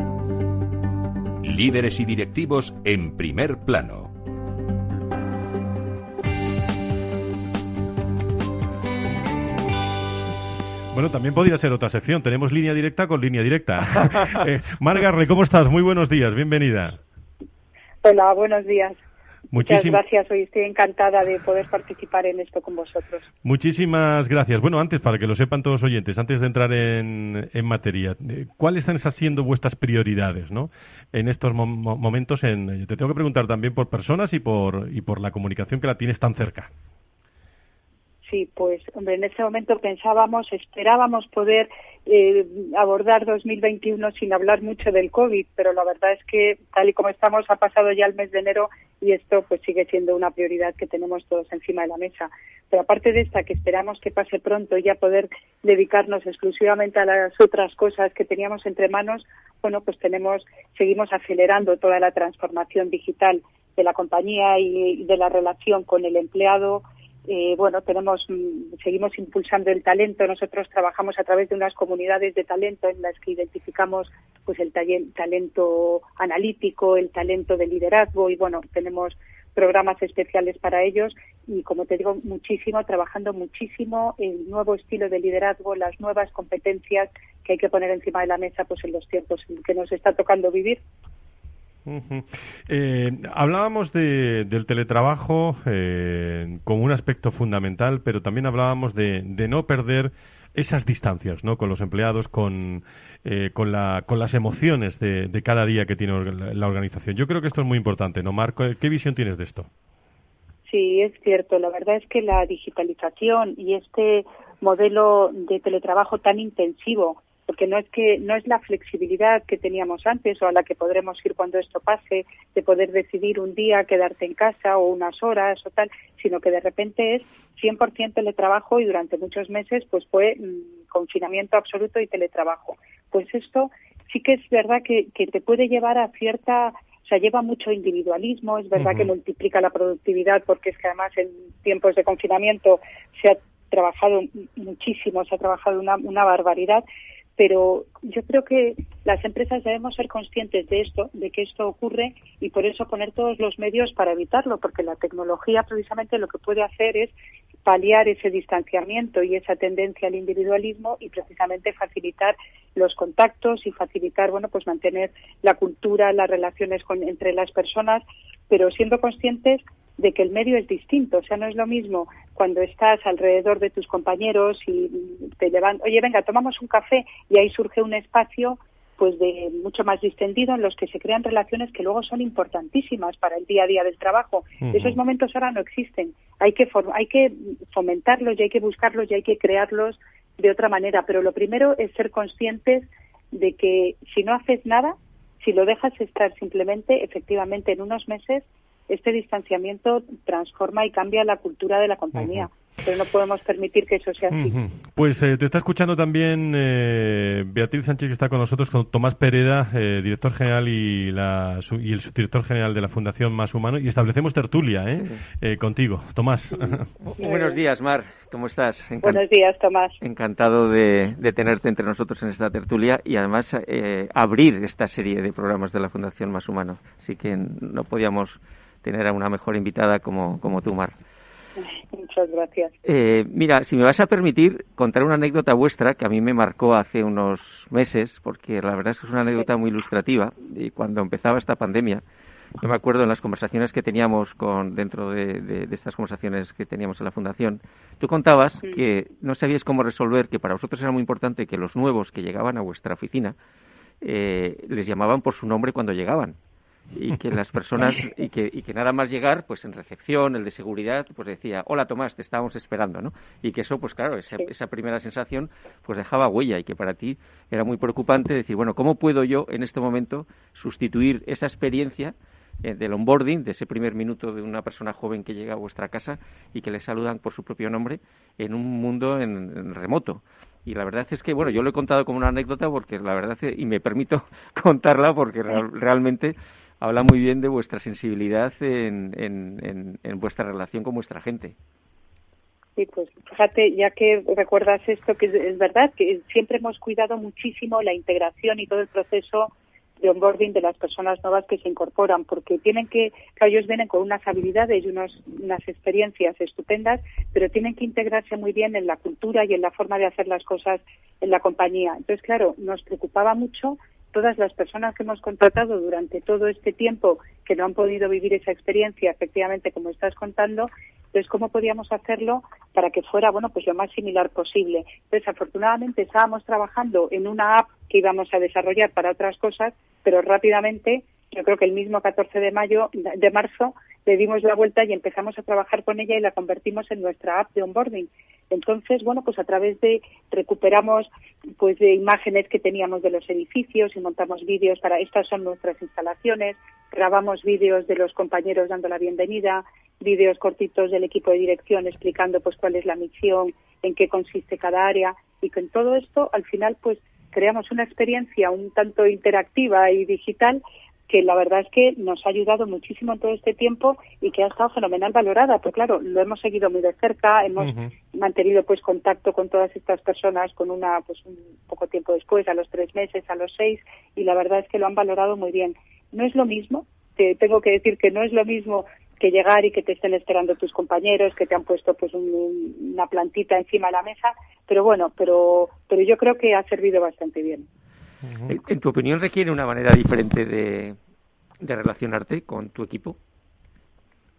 [1.56, 4.12] Líderes y directivos en primer plano.
[10.96, 12.24] Bueno, también podría ser otra sección.
[12.24, 14.10] Tenemos línea directa con línea directa.
[14.48, 15.70] eh, Margarre, ¿cómo estás?
[15.70, 17.00] Muy buenos días, bienvenida.
[18.02, 18.94] Hola, buenos días.
[19.52, 23.22] Muchas gracias, hoy estoy encantada de poder participar en esto con vosotros.
[23.44, 24.62] Muchísimas gracias.
[24.62, 28.16] Bueno, antes, para que lo sepan todos los oyentes, antes de entrar en, en materia,
[28.30, 30.72] eh, ¿cuáles están siendo vuestras prioridades ¿no?
[31.12, 32.44] en estos momentos?
[32.44, 35.88] En, te tengo que preguntar también por personas y por, y por la comunicación que
[35.88, 36.72] la tienes tan cerca.
[38.34, 41.70] Sí, pues, hombre, en este momento pensábamos, esperábamos poder
[42.08, 42.44] eh,
[42.76, 47.10] abordar 2021 sin hablar mucho del COVID, pero la verdad es que tal y como
[47.10, 48.72] estamos ha pasado ya el mes de enero
[49.04, 52.32] y esto pues sigue siendo una prioridad que tenemos todos encima de la mesa.
[52.70, 55.30] Pero aparte de esta que esperamos que pase pronto y ya poder
[55.62, 59.26] dedicarnos exclusivamente a las otras cosas que teníamos entre manos,
[59.62, 60.46] bueno, pues tenemos
[60.78, 63.42] seguimos acelerando toda la transformación digital
[63.76, 66.84] de la compañía y de la relación con el empleado
[67.26, 70.28] eh, bueno, tenemos, mm, seguimos impulsando el talento.
[70.28, 74.12] Nosotros trabajamos a través de unas comunidades de talento en las que identificamos
[74.46, 79.18] pues el talento analítico, el talento de liderazgo y bueno, tenemos
[79.54, 81.16] programas especiales para ellos
[81.48, 87.10] y como te digo muchísimo trabajando muchísimo el nuevo estilo de liderazgo, las nuevas competencias
[87.44, 90.14] que hay que poner encima de la mesa pues en los tiempos que nos está
[90.14, 90.80] tocando vivir.
[92.70, 99.66] Eh, hablábamos de, del teletrabajo eh, como un aspecto fundamental, pero también hablábamos de, no
[99.66, 100.12] perder
[100.54, 101.58] esas distancias ¿no?
[101.58, 102.84] con los empleados, con,
[103.26, 106.14] eh, con, la, con las emociones de, de, cada día que tiene
[106.54, 107.16] la organización.
[107.16, 108.64] Yo creo que esto es muy importante, ¿no, Marco?
[108.80, 109.66] ¿Qué visión tienes de esto?
[110.70, 111.60] Sí, es cierto.
[111.60, 114.26] La verdad es que la digitalización y este
[114.62, 120.06] modelo de teletrabajo tan intensivo porque no es que no es la flexibilidad que teníamos
[120.06, 122.26] antes o a la que podremos ir cuando esto pase
[122.56, 125.90] de poder decidir un día quedarte en casa o unas horas o tal,
[126.22, 127.22] sino que de repente es
[127.62, 132.78] 100% teletrabajo y durante muchos meses pues fue mm, confinamiento absoluto y teletrabajo.
[133.12, 133.72] Pues esto
[134.12, 136.74] sí que es verdad que, que te puede llevar a cierta
[137.04, 141.12] o sea, lleva mucho individualismo, es verdad que multiplica la productividad porque es que además
[141.18, 141.28] en
[141.62, 142.80] tiempos de confinamiento
[143.22, 143.38] se ha
[143.70, 144.22] trabajado
[144.56, 146.86] muchísimo, se ha trabajado una, una barbaridad,
[147.36, 148.76] pero yo creo que
[149.06, 153.12] las empresas debemos ser conscientes de esto, de que esto ocurre y por eso poner
[153.12, 157.10] todos los medios para evitarlo, porque la tecnología precisamente lo que puede hacer es
[157.64, 162.36] paliar ese distanciamiento y esa tendencia al individualismo y precisamente facilitar
[162.76, 165.12] los contactos y facilitar, bueno, pues mantener
[165.42, 168.04] la cultura, las relaciones con, entre las personas,
[168.50, 169.62] pero siendo conscientes
[169.98, 171.20] de que el medio es distinto.
[171.20, 174.90] O sea, no es lo mismo cuando estás alrededor de tus compañeros y
[175.38, 178.58] te llevan, oye, venga, tomamos un café y ahí surge un espacio
[178.98, 183.18] pues de mucho más distendido en los que se crean relaciones que luego son importantísimas
[183.18, 184.44] para el día a día del trabajo.
[184.74, 186.14] Esos momentos ahora no existen.
[186.40, 187.34] Hay que hay que
[187.74, 190.00] fomentarlos y hay que buscarlos y hay que crearlos
[190.38, 192.88] de otra manera, pero lo primero es ser conscientes
[193.32, 194.96] de que si no haces nada,
[195.44, 198.44] si lo dejas estar simplemente, efectivamente en unos meses
[198.94, 202.50] este distanciamiento transforma y cambia la cultura de la compañía.
[202.86, 204.52] Pero no podemos permitir que eso sea así.
[204.96, 209.16] Pues eh, te está escuchando también eh, Beatriz Sánchez, que está con nosotros, con Tomás
[209.16, 213.78] Pereda, eh, director general y, la, y el subdirector general de la Fundación Más Humano,
[213.78, 215.58] y establecemos tertulia ¿eh?
[215.58, 216.04] contigo.
[216.16, 216.56] Tomás.
[217.20, 218.06] Buenos días, Mar.
[218.32, 218.84] ¿Cómo estás?
[219.02, 219.94] Buenos días, Tomás.
[220.02, 223.56] Encantado de, de, tenerte entre nosotros en esta tertulia y además
[224.16, 226.80] abrir esta serie de programas de la Fundación Más Humano.
[226.98, 228.40] Así que no podíamos
[228.84, 230.94] tener a una mejor invitada como, como tú, Mar.
[231.92, 232.72] Muchas gracias.
[232.84, 236.34] Eh, mira, si me vas a permitir contar una anécdota vuestra que a mí me
[236.34, 240.34] marcó hace unos meses, porque la verdad es que es una anécdota muy ilustrativa.
[240.56, 242.02] Y cuando empezaba esta pandemia,
[242.62, 247.00] yo me acuerdo en las conversaciones que teníamos con dentro de, estas conversaciones que teníamos
[247.02, 247.62] en la fundación,
[248.00, 251.76] tú contabas que no sabías cómo resolver, que para vosotros era muy importante que los
[251.76, 253.36] nuevos que llegaban a vuestra oficina
[254.02, 256.36] eh, les llamaban por su nombre cuando llegaban
[256.96, 260.44] y que las personas y que, y que nada más llegar pues en recepción el
[260.44, 264.18] de seguridad pues decía hola Tomás te estábamos esperando no y que eso pues claro
[264.18, 265.50] esa, esa primera sensación
[265.82, 267.18] pues dejaba huella y que para ti
[267.50, 272.14] era muy preocupante decir bueno cómo puedo yo en este momento sustituir esa experiencia
[272.62, 275.90] eh, del onboarding, de ese primer minuto de una persona joven que llega a vuestra
[275.90, 276.20] casa
[276.54, 278.00] y que le saludan por su propio nombre
[278.38, 280.22] en un mundo en, remoto.
[280.64, 283.14] Y la verdad es que, bueno, yo lo he contado como una anécdota porque la
[283.16, 284.24] verdad, y me permito
[284.64, 286.36] contarla porque realmente
[286.84, 289.14] habla muy bien de vuestra sensibilidad en,
[290.04, 291.56] en, vuestra relación con vuestra gente.
[292.76, 297.82] Sí, pues fíjate, ya que recuerdas esto, que es, verdad que siempre hemos cuidado muchísimo
[297.82, 299.54] la integración y todo el proceso
[300.02, 304.02] de onboarding de las personas nuevas que se incorporan, porque tienen que, ellos vienen con
[304.02, 307.00] unas habilidades y unos, unas experiencias estupendas,
[307.32, 310.28] pero tienen que integrarse muy bien en la cultura y en la forma de hacer
[310.28, 310.82] las cosas
[311.22, 311.94] en la compañía.
[311.96, 313.78] Entonces, claro, nos preocupaba mucho
[314.14, 318.34] todas las personas que hemos contratado durante todo este tiempo que no han podido vivir
[318.34, 320.70] esa experiencia, efectivamente, como estás contando,
[321.14, 322.42] entonces, ¿cómo podíamos hacerlo
[322.74, 324.84] para que fuera, bueno, pues lo más similar posible?
[325.04, 330.24] Entonces, afortunadamente estábamos trabajando en una app que íbamos a desarrollar para otras cosas, pero
[330.24, 331.04] rápidamente,
[331.36, 333.76] yo creo que el mismo 14 de mayo, de marzo,
[334.06, 337.40] le dimos la vuelta y empezamos a trabajar con ella y la convertimos en nuestra
[337.40, 338.10] app de onboarding.
[338.50, 341.10] Entonces, bueno, pues a través de recuperamos
[341.58, 345.82] pues de imágenes que teníamos de los edificios y montamos vídeos para estas son nuestras
[345.82, 346.56] instalaciones,
[346.92, 349.66] grabamos vídeos de los compañeros dando la bienvenida,
[350.00, 354.58] vídeos cortitos del equipo de dirección explicando pues cuál es la misión, en qué consiste
[354.58, 357.00] cada área y con todo esto al final pues
[357.32, 360.62] creamos una experiencia un tanto interactiva y digital
[361.14, 364.44] que la verdad es que nos ha ayudado muchísimo en todo este tiempo y que
[364.44, 365.60] ha estado fenomenal valorada.
[365.60, 367.72] Pero claro, lo hemos seguido muy de cerca, hemos
[368.14, 371.38] mantenido pues contacto con todas estas personas con una pues un
[371.68, 373.80] poco tiempo después, a los tres meses, a los seis,
[374.16, 375.76] y la verdad es que lo han valorado muy bien.
[376.12, 378.86] No es lo mismo, te tengo que decir que no es lo mismo
[379.20, 383.06] que llegar y que te estén esperando tus compañeros, que te han puesto pues una
[383.06, 384.34] plantita encima de la mesa,
[384.68, 387.68] pero bueno, pero pero yo creo que ha servido bastante bien.
[388.68, 390.96] ¿En, tu opinión requiere una manera diferente de,
[391.60, 393.18] relacionarte con tu equipo?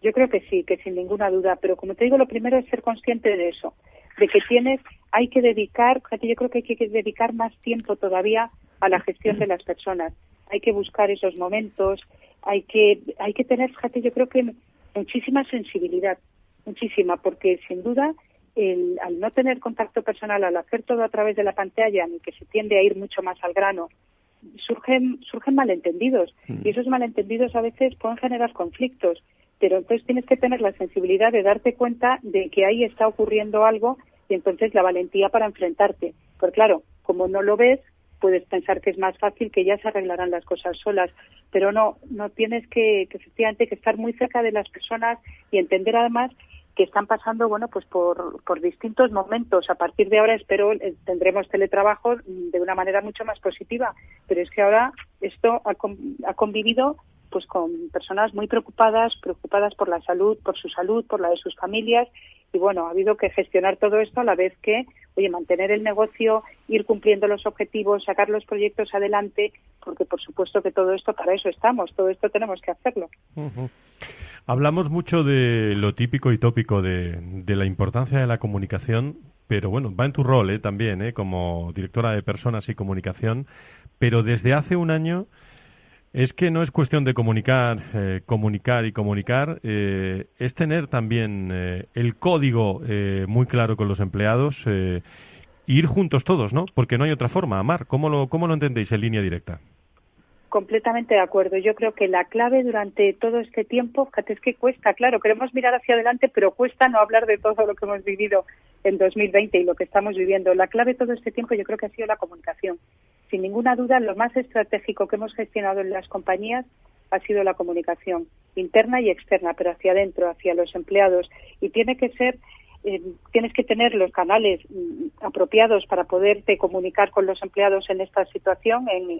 [0.01, 2.65] Yo creo que sí, que sin ninguna duda, pero como te digo, lo primero es
[2.67, 3.73] ser consciente de eso,
[4.17, 4.81] de que tienes,
[5.11, 8.99] hay que dedicar, fíjate, yo creo que hay que dedicar más tiempo todavía a la
[8.99, 10.13] gestión de las personas.
[10.51, 12.01] Hay que buscar esos momentos,
[12.41, 14.53] hay que, hay que tener, fíjate, yo creo que
[14.93, 16.17] muchísima sensibilidad,
[16.65, 18.13] muchísima, porque sin duda
[18.55, 22.19] el, al no tener contacto personal, al hacer todo a través de la pantalla, en
[22.19, 23.89] que se tiende a ir mucho más al grano,
[24.57, 26.33] surgen, surgen malentendidos.
[26.47, 26.61] Mm.
[26.65, 29.23] Y esos malentendidos a veces pueden generar conflictos.
[29.59, 33.65] Pero entonces tienes que tener la sensibilidad de darte cuenta de que ahí está ocurriendo
[33.65, 33.97] algo
[34.27, 36.13] y entonces la valentía para enfrentarte.
[36.39, 37.79] Porque claro, como no lo ves,
[38.19, 41.11] puedes pensar que es más fácil que ya se arreglarán las cosas solas,
[41.51, 45.19] pero no, no tienes que, que efectivamente que estar muy cerca de las personas
[45.51, 46.31] y entender además
[46.75, 49.69] que están pasando bueno pues por, por distintos momentos.
[49.69, 53.95] A partir de ahora espero eh, tendremos teletrabajo de una manera mucho más positiva.
[54.27, 55.71] Pero es que ahora esto ha,
[56.27, 56.97] ha convivido
[57.29, 61.37] pues con personas muy preocupadas preocupadas por la salud por su salud por la de
[61.37, 62.07] sus familias.
[62.53, 65.83] Y bueno ha habido que gestionar todo esto a la vez que oye mantener el
[65.83, 69.53] negocio ir cumpliendo los objetivos sacar los proyectos adelante
[69.83, 73.09] porque por supuesto que todo esto para eso estamos todo esto tenemos que hacerlo
[74.47, 79.17] Hablamos mucho de lo típico y tópico de, la importancia de la comunicación,
[79.47, 80.59] pero bueno, va en tu rol ¿eh?
[80.59, 81.13] también, ¿eh?
[81.13, 83.47] como directora de personas y comunicación,
[83.97, 85.25] pero desde hace un año
[86.15, 91.49] es que no es cuestión de comunicar, eh, comunicar y comunicar, eh, es tener también
[91.51, 92.81] eh, el código
[93.27, 94.63] muy claro con los empleados,
[95.67, 96.67] ir juntos todos, ¿no?
[96.73, 97.59] Porque no hay otra forma.
[97.59, 99.59] Amar, ¿cómo lo, cómo lo entendéis en línea directa?
[100.55, 101.57] Completamente de acuerdo.
[101.57, 105.53] Yo creo que la clave durante todo este tiempo, fíjate, es que cuesta, claro, queremos
[105.53, 108.45] mirar hacia adelante, pero cuesta no hablar de todo lo que hemos vivido
[108.85, 110.55] en 2020 y lo que estamos viviendo.
[110.55, 112.79] La clave todo este tiempo yo creo que ha sido la comunicación.
[113.29, 116.65] Sin ninguna duda, lo más estratégico que hemos gestionado en las compañías
[117.11, 121.29] ha sido la comunicación interna y externa, pero hacia adentro, hacia los empleados.
[121.59, 122.37] Y tiene que ser
[122.87, 127.99] eh, tienes que tener los canales mm, apropiados para poderte comunicar con los empleados en
[127.99, 129.19] esta situación, en,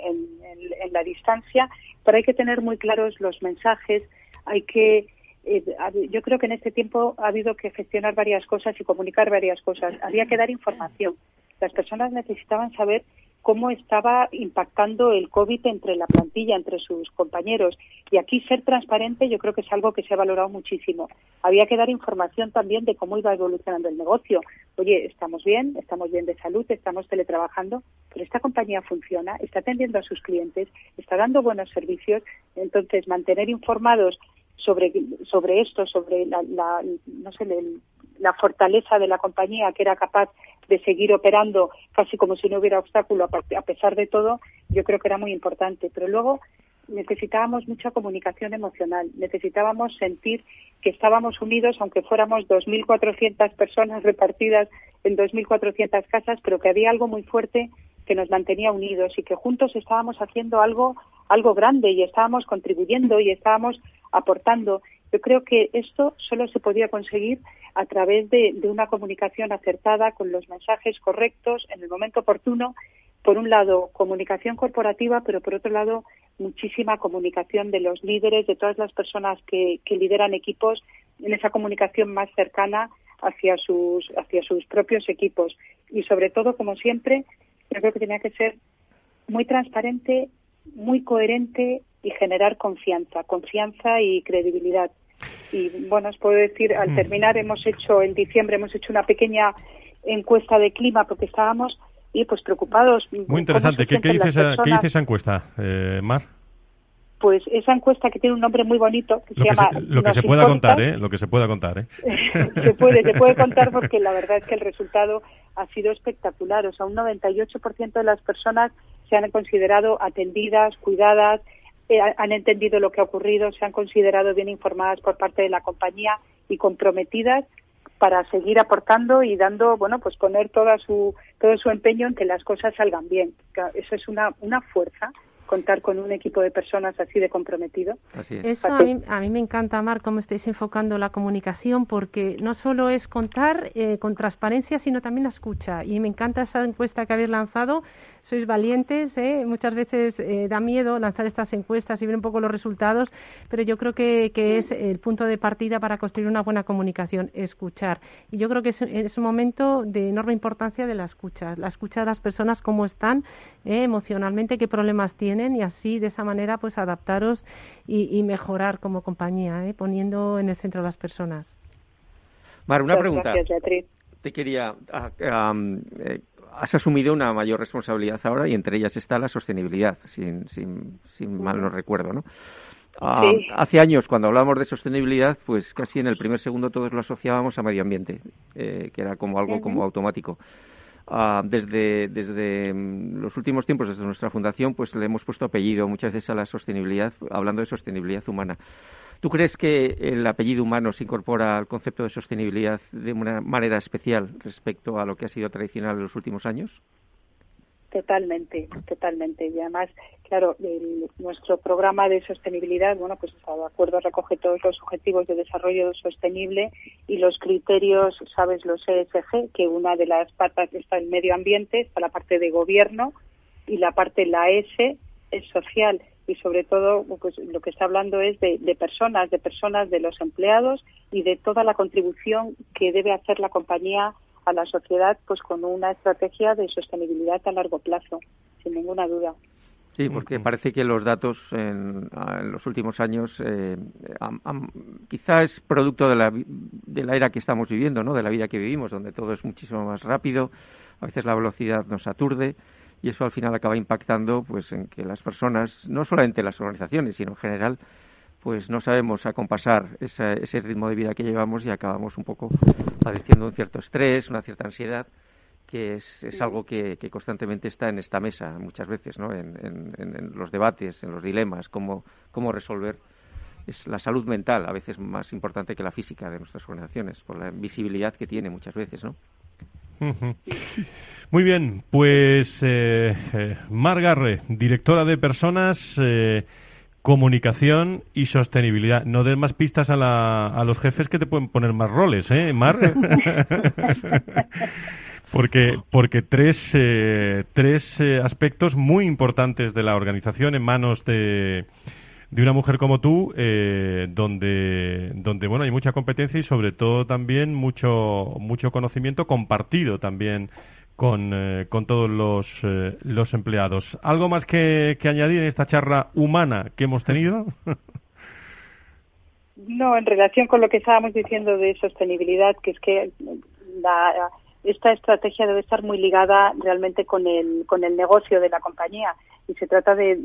[0.92, 1.68] la distancia,
[2.04, 4.04] pero hay que tener muy claros los mensajes,
[4.46, 5.08] hay que
[5.46, 5.64] eh,
[6.12, 9.62] yo creo que en este tiempo ha habido que gestionar varias cosas y comunicar varias
[9.62, 9.96] cosas.
[10.04, 11.16] Había que dar información.
[11.60, 13.04] Las personas necesitaban saber
[13.46, 17.78] cómo estaba impactando el COVID entre la plantilla, entre sus compañeros.
[18.10, 21.10] Y aquí ser transparente yo creo que es algo que se ha valorado muchísimo.
[21.44, 24.42] Había que dar información también de cómo iba evolucionando el negocio.
[24.78, 30.00] Oye, estamos bien, estamos bien de salud, estamos teletrabajando, pero esta compañía funciona, está atendiendo
[30.00, 30.68] a sus clientes,
[30.98, 32.24] está dando buenos servicios.
[32.56, 34.18] Entonces, mantener informados
[34.56, 34.92] sobre,
[35.24, 37.46] sobre esto, sobre la, no sé,
[38.20, 40.30] la fortaleza de la compañía que era capaz
[40.68, 44.40] de seguir operando casi como si no hubiera obstáculo a pesar de todo,
[44.70, 45.92] yo creo que era muy importante.
[45.94, 46.40] Pero luego
[46.88, 50.44] necesitábamos mucha comunicación emocional, necesitábamos sentir
[50.82, 54.70] que estábamos unidos, aunque fuéramos 2.400 personas repartidas
[55.04, 57.70] en 2.400 casas, pero que había algo muy fuerte
[58.06, 60.96] que nos mantenía unidos y que juntos estábamos haciendo algo,
[61.28, 64.82] algo grande y estábamos contribuyendo y estábamos aportando.
[65.12, 67.40] Yo creo que esto solo se podía conseguir
[67.76, 72.76] a través de, una comunicación acertada con los mensajes correctos en el momento oportuno.
[73.22, 76.06] Por un lado, comunicación corporativa, pero por otro lado,
[76.38, 80.84] muchísima comunicación de los líderes, de todas las personas que, lideran equipos
[81.22, 82.90] en esa comunicación más cercana
[83.22, 85.58] hacia sus, hacia sus propios equipos.
[85.90, 87.26] Y sobre todo, como siempre,
[87.72, 88.56] yo creo que tenía que ser
[89.28, 90.30] muy transparente,
[90.76, 94.92] muy coherente y generar confianza, confianza y credibilidad.
[95.52, 96.96] Y bueno, os puedo decir, al mm.
[96.96, 99.54] terminar hemos hecho, en diciembre hemos hecho una pequeña
[100.04, 101.80] encuesta de clima porque estábamos
[102.14, 103.10] y pues preocupados.
[103.28, 103.88] Muy interesante.
[103.88, 106.22] ¿Qué, dice esa, ¿Qué, dice esa, encuesta, eh, Mar?
[107.20, 110.22] Pues esa encuesta que tiene un nombre muy bonito que se llama lo que se
[110.22, 110.98] pueda contar, ¿eh?
[110.98, 111.88] Lo que se pueda contar, ¿eh?
[112.54, 115.24] se puede, se puede contar porque la verdad es que el resultado
[115.56, 116.68] ha sido espectacular.
[116.68, 118.72] O sea, un 98% de las personas
[119.10, 121.42] se han considerado atendidas, cuidadas,
[121.90, 125.50] eh, han entendido lo que ha ocurrido, se han considerado bien informadas por parte de
[125.50, 126.20] la compañía
[126.50, 127.46] y comprometidas
[127.98, 132.26] para seguir aportando y dando, bueno, pues poner toda su, todo su empeño en que
[132.26, 133.34] las cosas salgan bien.
[133.74, 135.12] Eso es una, una fuerza
[135.46, 137.98] contar con un equipo de personas así de comprometido.
[138.30, 142.54] Eso a mí, a mí, me encanta, Mar, cómo estáis enfocando la comunicación, porque no
[142.54, 145.84] solo es contar eh, con transparencia, sino también la escucha.
[145.84, 147.84] Y me encanta esa encuesta que habéis lanzado
[148.26, 149.44] sois valientes, ¿eh?
[149.46, 153.10] muchas veces eh, da miedo lanzar estas encuestas y ver un poco los resultados,
[153.50, 158.00] pero yo creo que, es el punto de partida para construir una buena comunicación, escuchar.
[158.32, 162.02] Y yo creo que es, un momento de enorme importancia de la escucha, la escucha
[162.02, 163.24] de las personas, cómo están
[163.64, 163.84] ¿eh?
[163.84, 167.44] emocionalmente, qué problemas tienen y así de esa manera pues adaptaros
[167.88, 169.74] y, mejorar como compañía, ¿eh?
[169.74, 171.56] poniendo en el centro a las personas.
[172.66, 173.34] Mar, una pregunta.
[174.22, 174.74] Te quería.
[174.92, 176.20] Ah, eh,
[176.56, 181.44] has asumido una mayor responsabilidad ahora y entre ellas está la sostenibilidad, sin, sin, sin
[181.44, 182.24] mal no recuerdo, ¿no?
[183.02, 187.02] Ah, hace años, cuando hablábamos de sostenibilidad, pues casi en el primer segundo todos lo
[187.02, 188.22] asociábamos a medio ambiente,
[188.56, 190.38] eh, que era como algo como automático.
[191.08, 195.88] Ah, desde, desde mm, los últimos tiempos, desde nuestra fundación, pues le hemos puesto apellido
[195.88, 198.58] muchas veces a la sostenibilidad, hablando de sostenibilidad humana.
[199.20, 203.78] ¿Tú crees que el apellido humano se incorpora al concepto de sostenibilidad de una manera
[203.78, 206.82] especial respecto a lo que ha sido tradicional en los últimos años?
[207.96, 209.48] Totalmente, totalmente.
[209.48, 209.90] Y además,
[210.28, 210.58] claro,
[211.18, 215.94] nuestro programa de sostenibilidad, bueno, pues está de acuerdo, recoge todos los objetivos de desarrollo
[215.94, 216.74] sostenible
[217.08, 221.80] y los criterios, sabes, los ESG, que una de las patas está el medio ambiente,
[221.80, 223.14] está la parte de gobierno
[223.66, 224.98] y la parte, la S,
[225.32, 229.90] es social y sobre todo pues, lo que está hablando es de, personas, de personas,
[229.90, 230.84] de los empleados
[231.14, 234.16] y de toda la contribución que debe hacer la compañía
[234.46, 238.20] a la sociedad pues con una estrategia de sostenibilidad a largo plazo,
[238.64, 239.34] sin ninguna duda.
[239.96, 242.10] Sí, porque parece que los datos en,
[242.52, 243.78] los últimos años eh,
[245.08, 248.14] quizás es producto de la, de la era que estamos viviendo, ¿no?
[248.14, 250.52] de la vida que vivimos, donde todo es muchísimo más rápido,
[251.00, 252.56] a veces la velocidad nos aturde
[253.02, 257.16] y eso al final acaba impactando pues en que las personas, no solamente las organizaciones,
[257.16, 257.80] sino en general,
[258.46, 262.48] pues no sabemos acompasar ese, ese ritmo de vida que llevamos y acabamos un poco
[263.04, 265.08] padeciendo un cierto estrés, una cierta ansiedad
[265.66, 269.34] que es, algo que, constantemente está en esta mesa muchas veces, ¿no?
[269.34, 269.58] En,
[269.98, 272.98] en, los debates, en los dilemas, cómo, cómo resolver.
[273.66, 277.40] Es la salud mental a veces más importante que la física de nuestras organizaciones, por
[277.40, 279.16] la visibilidad que tiene muchas veces, ¿no?
[281.32, 286.46] Muy bien, pues eh, eh, Margarre, directora de personas, eh,
[287.06, 289.06] comunicación y sostenibilidad.
[289.06, 292.32] No des más pistas a, la, a los jefes que te pueden poner más roles,
[292.32, 292.80] ¿eh, Mar?
[295.32, 296.72] porque porque tres,
[297.54, 301.66] tres aspectos muy importantes de la organización en manos de
[302.32, 307.06] de una mujer como tú, eh, donde, donde bueno hay mucha competencia y sobre todo
[307.06, 310.50] también mucho mucho conocimiento compartido también
[310.96, 313.98] con, eh, con todos los, eh, los empleados.
[314.02, 317.46] ¿Algo más que, que añadir en esta charla humana que hemos tenido?
[319.68, 323.12] No, en relación con lo que estábamos diciendo de sostenibilidad, que es que
[323.82, 324.30] la,
[324.66, 329.16] esta estrategia debe estar muy ligada realmente con el, con el negocio de la compañía
[329.48, 330.20] y se trata de,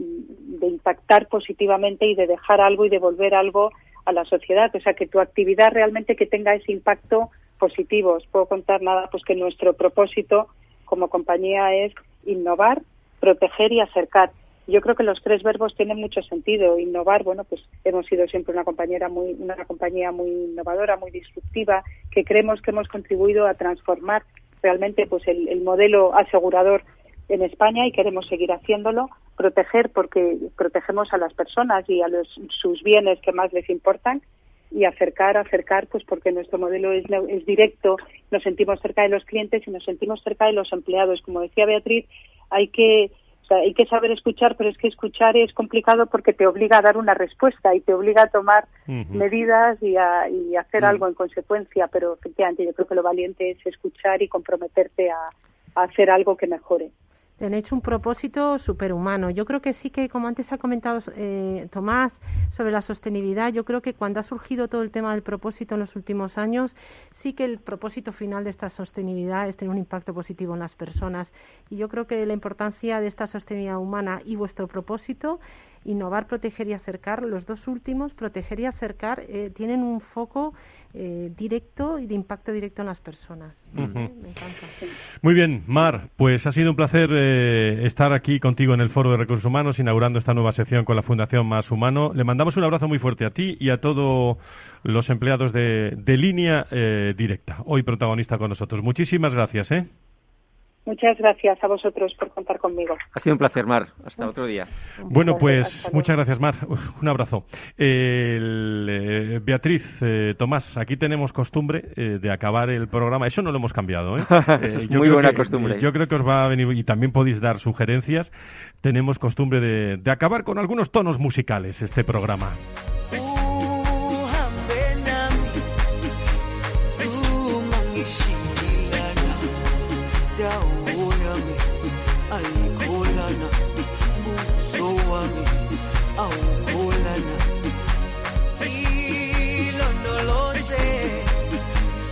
[0.63, 3.71] impactar positivamente y de dejar algo y devolver algo
[4.05, 4.75] a la sociedad.
[4.75, 7.31] O sea, que tu actividad realmente que tenga ese impacto
[7.61, 8.15] positivo.
[8.15, 10.49] Os puedo contar nada, pues que nuestro propósito
[10.85, 11.95] como compañía es
[12.25, 12.83] innovar,
[13.21, 14.33] proteger y acercar.
[14.67, 16.79] Yo creo que los tres verbos tienen mucho sentido.
[16.79, 21.85] Innovar, bueno, pues hemos sido siempre una compañera muy, una compañía muy innovadora, muy disruptiva,
[22.11, 24.25] que creemos que hemos contribuido a transformar
[24.63, 26.83] realmente pues el modelo asegurador
[27.31, 32.29] en España y queremos seguir haciéndolo, proteger porque protegemos a las personas y a los,
[32.49, 34.21] sus bienes que más les importan
[34.71, 37.97] y acercar, acercar, pues porque nuestro modelo es, es directo,
[38.31, 41.23] nos sentimos cerca de los clientes y nos sentimos cerca de los empleados.
[41.23, 42.07] Como decía Beatriz,
[42.51, 43.11] hay que
[43.53, 46.97] hay que saber escuchar, pero es que escuchar es complicado porque te obliga a dar
[46.97, 51.89] una respuesta y te obliga a tomar medidas y a y hacer algo en consecuencia.
[51.89, 55.31] Pero efectivamente, yo creo que lo valiente es escuchar y comprometerte a
[55.75, 56.91] hacer algo que mejore
[57.41, 59.31] hecho un propósito superhumano.
[59.31, 62.13] Yo creo que sí que, como antes ha comentado eh, Tomás
[62.51, 65.81] sobre la sostenibilidad, yo creo que cuando ha surgido todo el tema del propósito en
[65.81, 66.77] los últimos años,
[67.11, 70.75] sí que el propósito final de esta sostenibilidad es tener un impacto positivo en las
[70.75, 71.33] personas.
[71.71, 75.41] Y yo creo que la importancia de esta sostenibilidad humana y vuestro propósito
[75.85, 80.53] innovar, proteger y acercar, los dos últimos, proteger y acercar, eh, tienen un foco
[80.95, 83.55] eh, directo y de impacto directo en las personas.
[83.73, 84.67] Me encanta.
[85.23, 89.11] Muy bien, Mar, pues ha sido un placer eh, estar aquí contigo en el Foro
[89.11, 92.13] de Recursos Humanos, inaugurando esta nueva sección con la Fundación Más Humano.
[92.15, 94.39] Le mandamos un abrazo muy fuerte a ti y a todos
[94.83, 96.67] los empleados de, de línea
[97.17, 98.83] directa, hoy protagonista con nosotros.
[98.83, 99.71] Muchísimas gracias.
[99.73, 99.87] ¿eh?
[100.87, 102.97] Muchas gracias a vosotros por contar conmigo.
[103.15, 103.89] Ha sido un placer, Mar.
[104.05, 104.67] Hasta otro día.
[105.03, 106.55] Bueno, pues muchas gracias, Mar.
[107.01, 107.45] Un abrazo.
[107.77, 113.27] Eh, Beatriz, eh, Tomás, aquí tenemos costumbre eh, de acabar el programa.
[113.27, 114.19] Eso no lo hemos cambiado.
[114.19, 114.25] ¿eh?
[114.91, 115.79] muy buena costumbre.
[115.81, 118.33] Yo creo que os va a venir y también podéis dar sugerencias.
[118.81, 122.51] Tenemos costumbre de, de acabar con algunos tonos musicales este programa.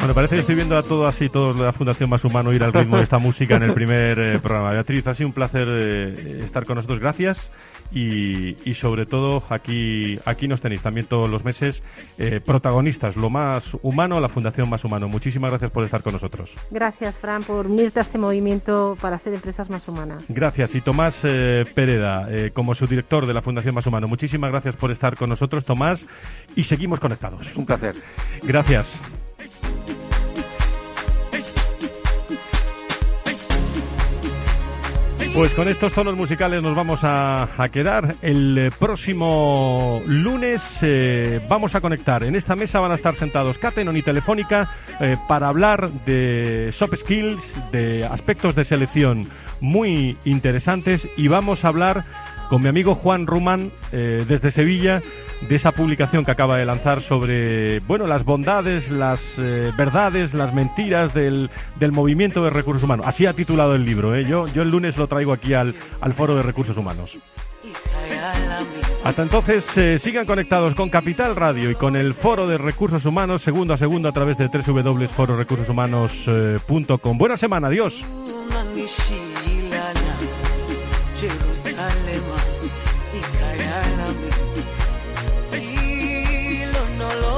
[0.08, 2.64] Bueno, parece que estoy viendo a todas y todos de la Fundación Más Humano ir
[2.64, 4.70] al ritmo de esta música en el primer eh, programa.
[4.70, 6.98] Beatriz, ha sido un placer eh, estar con nosotros.
[6.98, 7.50] Gracias.
[7.92, 11.82] Y, sobre todo aquí aquí nos tenéis también todos los meses
[12.16, 15.08] eh, protagonistas, lo más humano, la Fundación Más Humano.
[15.08, 16.52] Muchísimas gracias por estar con nosotros.
[16.70, 20.24] Gracias, Fran, por unirte a este movimiento para hacer empresas más humanas.
[20.30, 20.74] Gracias.
[20.74, 21.20] Y Tomás
[21.74, 26.06] Pereda, como subdirector de la Fundación Más Humano, muchísimas gracias por estar con nosotros, Tomás,
[26.56, 27.54] y seguimos conectados.
[27.56, 27.94] Un placer.
[28.42, 28.98] Gracias.
[35.38, 38.16] Pues con estos tonos musicales nos vamos a, quedar.
[38.22, 42.24] El eh, próximo lunes eh, vamos a conectar.
[42.24, 44.68] En esta mesa van a estar sentados Catenon y Telefónica
[45.00, 49.30] eh, para hablar de soft skills, de aspectos de selección
[49.60, 52.04] muy interesantes y vamos a hablar
[52.50, 55.02] con mi amigo Juan Rumán desde Sevilla
[55.40, 60.54] de esa publicación que acaba de lanzar sobre, bueno, las bondades, las eh, verdades, las
[60.54, 63.06] mentiras del, del, movimiento de recursos humanos.
[63.06, 64.24] Así ha titulado el libro, ¿eh?
[64.24, 67.12] Yo, el lunes lo traigo aquí al, al Foro de Recursos Humanos.
[69.04, 73.42] Hasta entonces, eh, sigan conectados con Capital Radio y con el Foro de Recursos Humanos,
[73.42, 77.18] segundo a segundo, a través de www.fororecursoshumanos.com.
[77.18, 78.02] Buena semana, adiós.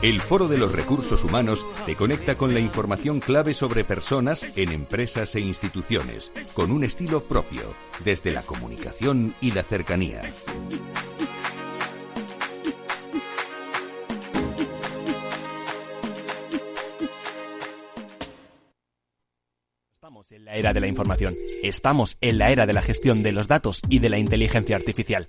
[0.00, 4.70] El Foro de los Recursos Humanos te conecta con la información clave sobre personas en
[4.70, 7.74] empresas e instituciones, con un estilo propio,
[8.04, 10.22] desde la comunicación y la cercanía.
[19.96, 21.34] Estamos en la era de la información.
[21.64, 25.28] Estamos en la era de la gestión de los datos y de la inteligencia artificial.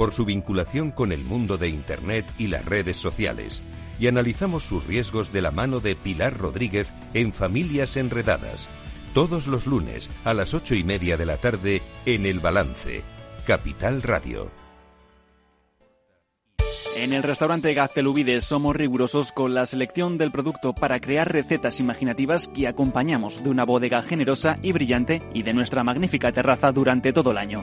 [0.00, 3.60] por su vinculación con el mundo de Internet y las redes sociales,
[3.98, 8.70] y analizamos sus riesgos de la mano de Pilar Rodríguez en Familias Enredadas,
[9.12, 13.02] todos los lunes a las ocho y media de la tarde en El Balance,
[13.46, 14.50] Capital Radio.
[16.96, 22.48] En el restaurante Gaztelubides somos rigurosos con la selección del producto para crear recetas imaginativas
[22.48, 27.32] que acompañamos de una bodega generosa y brillante y de nuestra magnífica terraza durante todo
[27.32, 27.62] el año.